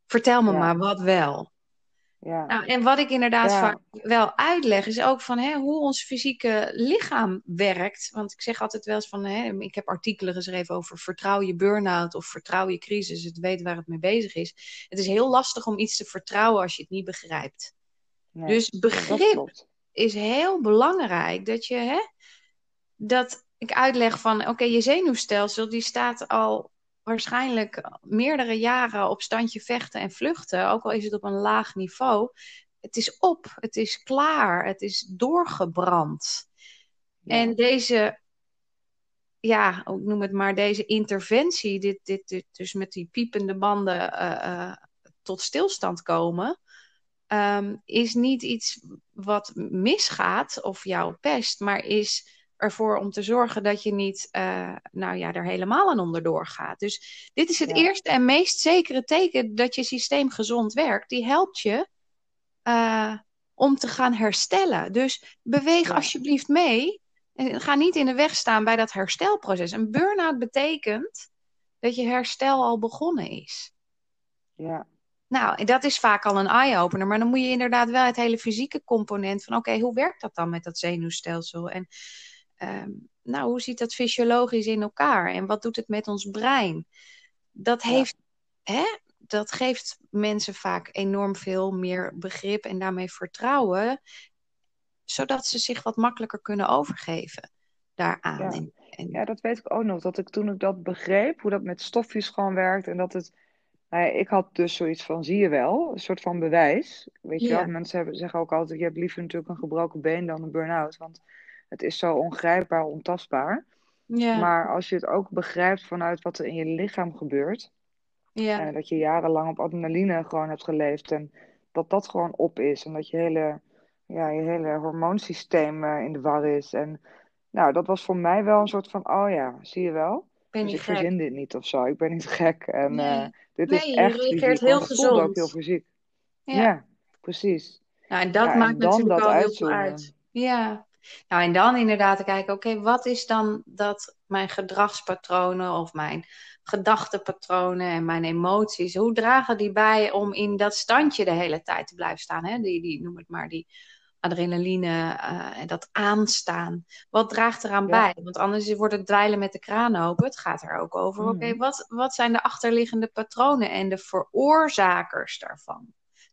Vertel 0.05 0.41
me 0.41 0.51
Ja. 0.51 0.57
maar 0.57 0.77
wat 0.77 0.99
wel. 0.99 1.53
Ja. 2.19 2.45
Nou, 2.45 2.65
en 2.65 2.83
wat 2.83 2.99
ik 2.99 3.09
inderdaad 3.09 3.51
Ja. 3.51 3.59
vaak 3.59 3.77
wel 3.91 4.37
uitleg, 4.37 4.85
is 4.85 5.01
ook 5.01 5.21
van 5.21 5.37
hè, 5.39 5.55
hoe 5.55 5.79
ons 5.79 6.03
fysieke 6.03 6.69
lichaam 6.73 7.41
werkt. 7.45 8.09
Want 8.11 8.31
ik 8.31 8.41
zeg 8.41 8.61
altijd 8.61 8.85
wel 8.85 8.95
eens 8.95 9.07
van, 9.09 9.25
hè, 9.25 9.53
ik 9.59 9.75
heb 9.75 9.87
artikelen 9.87 10.33
geschreven 10.33 10.75
over 10.75 10.97
vertrouw 10.97 11.41
je 11.41 11.55
burn-out 11.55 12.15
of 12.15 12.25
vertrouw 12.25 12.69
je 12.69 12.77
crisis. 12.77 13.23
Het 13.23 13.39
weet 13.39 13.61
waar 13.61 13.75
het 13.75 13.87
mee 13.87 13.99
bezig 13.99 14.35
is. 14.35 14.85
Het 14.89 14.99
is 14.99 15.07
heel 15.07 15.29
lastig 15.29 15.65
om 15.65 15.79
iets 15.79 15.97
te 15.97 16.05
vertrouwen 16.05 16.61
als 16.61 16.75
je 16.75 16.81
het 16.81 16.91
niet 16.91 17.05
begrijpt. 17.05 17.73
Nee, 18.31 18.47
Dus 18.47 18.69
begrip. 18.69 19.65
Is 19.95 20.13
heel 20.13 20.61
belangrijk. 20.61 21.45
Dat 21.45 21.65
je, 21.65 21.75
hè, 21.75 21.99
dat 22.95 23.45
ik 23.57 23.71
uitleg 23.71 24.19
van, 24.19 24.47
oké, 24.47 24.63
je 24.63 24.81
zenuwstelsel 24.81 25.69
die 25.69 25.81
staat 25.81 26.27
al 26.27 26.71
waarschijnlijk 27.03 27.89
meerdere 28.01 28.59
jaren 28.59 29.09
op 29.09 29.21
standje 29.21 29.61
vechten 29.61 30.01
en 30.01 30.11
vluchten. 30.11 30.69
Ook 30.69 30.83
al 30.83 30.91
is 30.91 31.03
het 31.03 31.13
op 31.13 31.23
een 31.23 31.39
laag 31.39 31.75
niveau. 31.75 32.29
Het 32.79 32.95
is 32.95 33.17
op, 33.17 33.45
het 33.55 33.75
is 33.75 34.03
klaar, 34.03 34.65
het 34.65 34.81
is 34.81 34.99
doorgebrand. 34.99 36.47
Ja. 37.19 37.35
En 37.35 37.55
deze, 37.55 38.19
ja, 39.39 39.79
ik 39.79 40.01
noem 40.03 40.21
het 40.21 40.31
maar, 40.31 40.55
deze 40.55 40.85
interventie, 40.85 41.79
dit, 41.79 41.99
dit, 42.03 42.27
dit, 42.27 42.45
dus 42.51 42.73
met 42.73 42.91
die 42.91 43.07
piepende 43.11 43.57
banden 43.57 44.13
eh, 44.13 44.65
eh, 44.65 44.75
tot 45.21 45.41
stilstand 45.41 46.01
komen, 46.01 46.59
ehm, 47.27 47.75
is 47.85 48.13
niet 48.13 48.43
iets 48.43 48.79
wat 49.11 49.51
misgaat 49.55 50.63
of 50.63 50.83
jou 50.83 51.13
pest, 51.13 51.59
maar 51.59 51.83
is 51.83 52.33
ervoor 52.57 52.97
om 52.97 53.11
te 53.11 53.21
zorgen 53.23 53.63
dat 53.63 53.83
je 53.83 53.93
niet, 53.93 54.27
eh, 54.31 54.75
nou 54.91 55.17
ja, 55.17 55.33
er 55.33 55.45
helemaal 55.45 55.89
aan 55.89 55.99
onderdoor 55.99 56.47
gaat. 56.47 56.79
Dus 56.79 57.29
dit 57.33 57.49
is 57.49 57.59
het 57.59 57.69
Ja. 57.69 57.75
eerste 57.75 58.09
en 58.09 58.25
meest 58.25 58.59
zekere 58.59 59.03
teken 59.03 59.55
dat 59.55 59.75
je 59.75 59.83
systeem 59.83 60.29
gezond 60.29 60.73
werkt. 60.73 61.09
Die 61.09 61.25
helpt 61.25 61.59
je 61.59 61.87
eh, 62.61 63.19
om 63.53 63.75
te 63.75 63.87
gaan 63.87 64.13
herstellen. 64.13 64.91
Dus 64.91 65.37
beweeg 65.41 65.87
Ja. 65.87 65.93
alsjeblieft 65.93 66.47
mee. 66.47 67.01
En 67.33 67.61
ga 67.61 67.75
niet 67.75 67.95
in 67.95 68.05
de 68.05 68.13
weg 68.13 68.35
staan 68.35 68.63
bij 68.63 68.75
dat 68.75 68.91
herstelproces. 68.91 69.71
Een 69.71 69.91
burn-out 69.91 70.39
betekent 70.39 71.29
dat 71.79 71.95
je 71.95 72.03
herstel 72.05 72.63
al 72.63 72.79
begonnen 72.79 73.29
is. 73.29 73.73
Ja. 74.55 74.87
Nou, 75.35 75.55
en 75.55 75.65
dat 75.65 75.83
is 75.83 75.99
vaak 75.99 76.25
al 76.25 76.39
een 76.39 76.47
eye-opener. 76.47 77.07
Maar 77.07 77.19
dan 77.19 77.27
moet 77.27 77.39
je 77.39 77.49
inderdaad 77.49 77.89
wel 77.89 78.05
het 78.05 78.15
hele 78.15 78.37
fysieke 78.37 78.83
component 78.83 79.43
van... 79.43 79.55
oké, 79.55 79.79
hoe 79.79 79.93
werkt 79.93 80.21
dat 80.21 80.35
dan 80.35 80.49
met 80.49 80.63
dat 80.63 80.77
zenuwstelsel? 80.77 81.69
En 81.69 81.87
ehm, 82.55 82.89
nou, 83.21 83.49
hoe 83.49 83.61
ziet 83.61 83.77
dat 83.77 83.93
fysiologisch 83.93 84.65
in 84.65 84.81
elkaar? 84.81 85.31
En 85.31 85.45
wat 85.45 85.61
doet 85.61 85.75
het 85.75 85.87
met 85.87 86.07
ons 86.07 86.29
brein? 86.29 86.87
Dat, 87.51 87.83
Ja. 87.83 87.89
heeft, 87.89 88.15
hè, 88.63 88.83
dat 89.17 89.51
geeft 89.51 89.97
mensen 90.09 90.53
vaak 90.53 90.89
enorm 90.91 91.35
veel 91.35 91.71
meer 91.71 92.13
begrip 92.15 92.63
en 92.65 92.79
daarmee 92.79 93.11
vertrouwen... 93.11 94.01
zodat 95.03 95.45
ze 95.45 95.57
zich 95.59 95.83
wat 95.83 95.95
makkelijker 95.95 96.41
kunnen 96.41 96.67
overgeven 96.67 97.51
daaraan. 97.95 98.39
Ja. 98.39 98.51
En, 98.51 98.73
en, 98.89 99.09
Ja, 99.09 99.25
dat 99.25 99.41
weet 99.41 99.57
ik 99.57 99.73
ook 99.73 99.83
nog. 99.83 100.01
Dat 100.01 100.17
ik 100.17 100.29
toen 100.29 100.49
ik 100.49 100.59
dat 100.59 100.83
begreep, 100.83 101.41
hoe 101.41 101.51
dat 101.51 101.63
met 101.63 101.81
stofjes 101.81 102.29
gewoon 102.29 102.53
werkt. 102.53 102.87
En 102.87 102.97
dat 102.97 103.13
het. 103.13 103.43
Ja, 103.95 104.01
ik 104.11 104.27
had 104.27 104.55
dus 104.55 104.75
zoiets 104.75 105.05
van: 105.05 105.23
zie 105.23 105.37
je 105.37 105.49
wel, 105.49 105.91
een 105.91 105.99
soort 105.99 106.21
van 106.21 106.39
bewijs. 106.39 107.09
Weet 107.21 107.41
je 107.41 107.47
Ja. 107.47 107.55
wel, 107.55 107.67
mensen 107.67 107.97
hebben, 107.97 108.15
zeggen 108.15 108.39
ook 108.39 108.51
altijd: 108.53 108.79
je 108.79 108.85
hebt 108.85 108.97
liever 108.97 109.21
natuurlijk 109.21 109.51
een 109.51 109.57
gebroken 109.57 110.01
been 110.01 110.25
dan 110.25 110.43
een 110.43 110.51
burn-out. 110.51 110.97
Want 110.97 111.21
het 111.69 111.81
is 111.81 111.97
zo 111.97 112.13
ongrijpbaar, 112.13 112.83
ontastbaar. 112.83 113.65
ja, 114.05 114.39
Maar 114.39 114.73
als 114.73 114.89
je 114.89 114.95
het 114.95 115.05
ook 115.05 115.29
begrijpt 115.29 115.85
vanuit 115.85 116.21
wat 116.21 116.37
er 116.37 116.45
in 116.45 116.55
je 116.55 116.65
lichaam 116.65 117.15
gebeurt. 117.17 117.71
ja, 118.31 118.59
En 118.59 118.73
dat 118.73 118.87
je 118.87 118.97
jarenlang 118.97 119.49
op 119.49 119.59
adrenaline 119.59 120.23
gewoon 120.23 120.49
hebt 120.49 120.63
geleefd. 120.63 121.11
En 121.11 121.31
dat 121.71 121.89
dat 121.89 122.09
gewoon 122.09 122.33
op 122.35 122.59
is. 122.59 122.85
En 122.85 122.93
dat 122.93 123.09
je 123.09 123.17
hele, 123.17 123.59
ja, 124.05 124.27
je 124.29 124.41
hele 124.41 124.75
hormoonsysteem 124.77 125.83
eh, 125.83 126.03
in 126.03 126.13
de 126.13 126.21
war 126.21 126.45
is. 126.45 126.73
En 126.73 127.01
nou, 127.49 127.73
dat 127.73 127.87
was 127.87 128.05
voor 128.05 128.17
mij 128.17 128.43
wel 128.43 128.59
een 128.61 128.67
soort 128.67 128.89
van: 128.89 129.09
oh 129.09 129.29
ja, 129.29 129.57
zie 129.61 129.83
je 129.83 129.91
wel. 129.91 130.27
Ben 130.55 130.63
Dus 130.63 130.71
niet 130.71 130.79
ik 130.79 130.85
gek. 130.85 130.95
verzin 130.95 131.17
dit 131.17 131.31
niet 131.31 131.55
of 131.55 131.67
zo. 131.67 131.85
Ik 131.85 131.97
ben 131.97 132.11
niet 132.11 132.27
gek. 132.27 132.63
En 132.63 132.95
Nee. 132.95 133.21
eh, 133.23 133.27
dit 133.53 133.69
Nee, 133.69 133.79
is 133.79 133.85
je 133.85 133.95
echt 133.95 134.15
reageert 134.19 134.59
heel 134.59 134.75
ook 134.75 134.83
gezond. 134.83 135.35
heel 135.35 135.47
fysiek. 135.47 135.85
Ja. 136.43 136.53
Ja, 136.53 136.85
precies. 137.21 137.81
Nou, 138.07 138.21
en 138.21 138.31
dat 138.31 138.45
Ja, 138.45 138.55
maakt 138.55 138.71
en 138.73 138.77
natuurlijk 138.77 139.19
al 139.19 139.31
heel 139.33 139.51
veel 139.51 139.69
uit. 139.69 140.13
Ja. 140.31 140.87
Nou, 141.27 141.43
en 141.43 141.53
dan 141.53 141.75
inderdaad 141.77 142.17
te 142.17 142.23
kijken, 142.23 142.53
oké, 142.53 142.79
wat 142.81 143.05
is 143.05 143.25
dan 143.25 143.61
dat 143.65 144.17
mijn 144.25 144.49
gedragspatronen 144.49 145.71
of 145.71 145.93
mijn 145.93 146.25
gedachtepatronen 146.63 147.87
en 147.87 148.05
mijn 148.05 148.23
emoties, 148.23 148.95
hoe 148.95 149.13
dragen 149.13 149.57
die 149.57 149.71
bij 149.71 150.11
om 150.11 150.33
in 150.33 150.57
dat 150.57 150.75
standje 150.75 151.25
de 151.25 151.31
hele 151.31 151.61
tijd 151.61 151.87
te 151.87 151.95
blijven 151.95 152.17
staan? 152.19 152.45
Hè? 152.45 152.59
Die, 152.59 152.81
die, 152.81 153.01
noem 153.01 153.17
het 153.17 153.29
maar, 153.29 153.47
die 153.47 153.67
adrenaline 154.31 155.09
en 155.55 155.67
dat 155.67 155.89
aanstaan. 155.91 156.85
Wat 157.09 157.29
draagt 157.29 157.63
eraan 157.63 157.87
Ja. 157.87 158.13
bij? 158.13 158.23
Want 158.23 158.37
anders 158.37 158.73
wordt 158.73 158.93
het 158.93 159.05
dweilen 159.05 159.39
met 159.39 159.51
de 159.51 159.59
kraan 159.59 159.95
open. 159.95 160.25
Het 160.25 160.37
gaat 160.37 160.61
er 160.63 160.77
ook 160.77 160.95
over, 160.95 161.23
oké, 161.27 161.45
Mhm. 161.47 161.57
wat, 161.57 161.85
wat 161.87 162.13
zijn 162.13 162.31
de 162.31 162.43
achterliggende 162.43 163.07
patronen 163.07 163.71
en 163.71 163.89
de 163.89 163.97
veroorzakers 163.97 165.39
daarvan? 165.39 165.87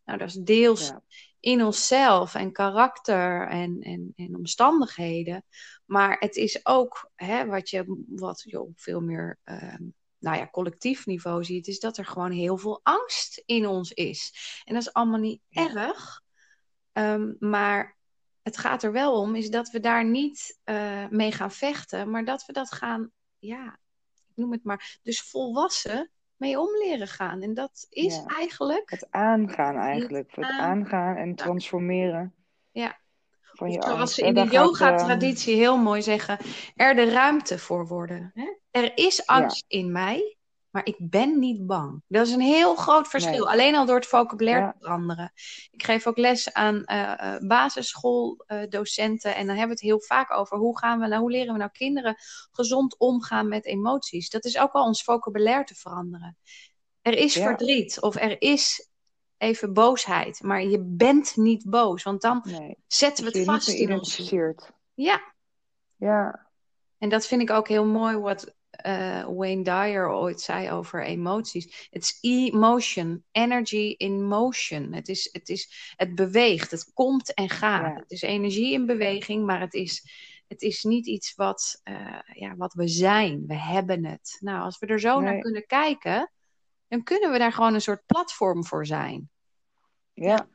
Nou, 0.05 0.19
dat 0.19 0.29
is 0.29 0.35
deels 0.35 0.87
Ja, 0.89 1.03
in 1.41 1.65
onszelf 1.65 2.35
en 2.35 2.53
karakter 2.53 3.49
en, 3.49 3.81
en, 3.81 4.13
en 4.17 4.37
omstandigheden. 4.37 5.45
Maar 5.85 6.17
het 6.21 6.37
is 6.37 6.67
ook 6.67 7.11
hè, 7.15 7.47
wat, 7.47 7.71
je, 7.71 8.05
wat 8.09 8.43
je 8.47 8.61
op 8.61 8.71
veel 8.75 9.01
meer 9.01 9.39
ehm, 9.45 9.83
nou 10.19 10.37
ja, 10.37 10.49
collectief 10.51 11.07
niveau 11.07 11.45
ziet, 11.45 11.67
is 11.67 11.79
dat 11.81 11.97
er 11.97 12.05
gewoon 12.07 12.31
heel 12.31 12.57
veel 12.59 12.81
angst 12.83 13.43
in 13.47 13.67
ons 13.67 13.93
is. 13.93 14.33
En 14.65 14.75
dat 14.75 14.83
is 14.83 14.93
allemaal 14.93 15.19
niet 15.21 15.41
erg. 15.51 16.21
Ehm, 16.93 17.33
maar 17.39 17.97
het 18.43 18.57
gaat 18.59 18.83
er 18.83 18.93
wel 18.93 19.21
om, 19.21 19.35
is 19.35 19.51
dat 19.51 19.71
we 19.71 19.81
daar 19.81 20.05
niet 20.05 20.59
eh, 20.65 21.07
mee 21.09 21.33
gaan 21.33 21.51
vechten, 21.53 22.11
maar 22.11 22.25
dat 22.25 22.47
we 22.47 22.53
dat 22.53 22.73
gaan, 22.73 23.11
ja, 23.39 23.79
ik 24.13 24.33
noem 24.35 24.53
het 24.53 24.65
maar, 24.65 24.99
dus 25.03 25.21
volwassen 25.23 26.11
mee 26.37 26.61
om 26.61 26.69
leren 26.85 27.09
gaan. 27.09 27.43
En 27.43 27.55
dat 27.55 27.87
is 27.89 28.15
Ja. 28.15 28.25
eigenlijk. 28.27 28.91
het 28.91 29.07
aangaan 29.11 29.77
eigenlijk. 29.77 30.37
Het 30.37 30.45
aan- 30.45 30.61
aangaan 30.61 31.17
en 31.17 31.35
transformeren 31.35 32.35
Ja. 32.71 33.01
van 33.43 33.71
je 33.71 33.83
zoals 33.83 34.15
ze 34.15 34.23
in 34.23 34.35
de 34.35 34.47
yoga-traditie 34.51 35.57
heel 35.57 35.77
mooi 35.77 36.03
zeggen, 36.03 36.39
er 36.77 36.95
de 36.95 37.11
ruimte 37.11 37.59
voor 37.59 37.87
worden. 37.87 38.31
Hè? 38.35 38.57
Er 38.71 38.93
is 38.99 39.27
angst 39.27 39.65
in 39.69 39.93
mij, 39.93 40.37
maar 40.73 40.87
ik 40.87 40.97
ben 40.99 41.39
niet 41.39 41.67
bang. 41.67 42.03
Dat 42.09 42.27
is 42.27 42.33
een 42.33 42.41
heel 42.41 42.75
groot 42.75 43.09
verschil. 43.09 43.45
Nee. 43.45 43.49
Alleen 43.53 43.75
al 43.75 43.87
door 43.87 43.95
het 43.97 44.07
vocabulaire 44.07 44.65
Ja. 44.65 44.73
te 44.73 44.79
veranderen. 44.81 45.33
Ik 45.71 45.83
geef 45.83 46.07
ook 46.07 46.17
les 46.17 46.53
aan 46.53 46.85
eh, 46.85 47.35
eh, 47.35 47.41
basisschooldocenten 47.47 49.35
en 49.35 49.47
dan 49.47 49.57
hebben 49.57 49.77
we 49.77 49.83
het 49.83 49.91
heel 49.91 50.01
vaak 50.01 50.33
over 50.33 50.57
hoe 50.59 50.79
gaan 50.79 50.99
we 51.01 51.07
nou, 51.07 51.21
hoe 51.21 51.31
leren 51.31 51.53
we 51.53 51.59
nou 51.59 51.71
kinderen 51.71 52.17
gezond 52.51 52.99
omgaan 52.99 53.49
met 53.49 53.65
emoties. 53.67 54.31
Dat 54.31 54.45
is 54.45 54.59
ook 54.59 54.73
al 54.73 54.85
ons 54.85 55.05
vocabulaire 55.05 55.65
te 55.65 55.75
veranderen. 55.75 56.37
Er 57.03 57.15
is 57.19 57.35
Ja. 57.35 57.43
verdriet 57.43 58.01
of 58.01 58.17
er 58.17 58.41
is 58.43 58.91
even 59.37 59.73
boosheid, 59.73 60.43
maar 60.43 60.63
je 60.65 60.81
bent 60.81 61.37
niet 61.37 61.71
boos, 61.71 62.03
want 62.03 62.21
dan 62.21 62.41
nee, 62.45 62.77
zetten 62.87 63.25
we 63.25 63.31
het 63.31 63.39
je 63.39 63.45
vast 63.45 63.69
in 63.69 63.93
ons. 63.93 64.31
Ja, 64.95 65.33
Ja, 65.97 66.47
en 66.99 67.09
dat 67.09 67.27
vind 67.27 67.43
ik 67.43 67.51
ook 67.51 67.69
heel 67.69 67.87
mooi 67.87 68.17
wat 68.17 68.55
eh, 68.83 69.25
Wayne 69.37 69.63
Dyer 69.63 70.11
ooit 70.11 70.41
zei 70.41 70.71
over 70.71 71.05
emoties. 71.05 71.89
It's 71.91 72.19
emotion, 72.21 73.25
energy 73.31 73.95
in 73.97 74.25
motion. 74.25 74.93
Het, 74.93 75.09
is, 75.09 75.29
het, 75.33 75.49
is, 75.49 75.93
het 75.97 76.15
beweegt, 76.15 76.71
het 76.71 76.93
komt 76.93 77.35
en 77.35 77.49
gaat. 77.49 77.95
Ja. 77.95 78.01
Het 78.01 78.11
is 78.11 78.23
energie 78.23 78.73
in 78.73 78.87
beweging, 78.87 79.47
maar 79.47 79.61
het 79.61 79.75
is, 79.75 80.07
het 80.49 80.63
is 80.63 80.83
niet 80.83 81.07
iets 81.07 81.35
wat, 81.35 81.81
eh, 81.83 82.21
ja, 82.33 82.57
wat 82.57 82.73
we 82.75 82.89
zijn. 82.89 83.45
We 83.47 83.57
hebben 83.57 84.05
het. 84.05 84.37
Nou, 84.41 84.63
als 84.63 84.79
we 84.79 84.87
er 84.87 85.01
zo 85.01 85.21
naar 85.21 85.39
kunnen 85.39 85.67
kijken, 85.67 86.33
dan 86.89 87.03
kunnen 87.03 87.33
we 87.33 87.39
daar 87.39 87.53
gewoon 87.53 87.75
een 87.75 87.81
soort 87.81 88.07
platform 88.07 88.65
voor 88.65 88.87
zijn. 88.87 89.31
ja. 90.13 90.49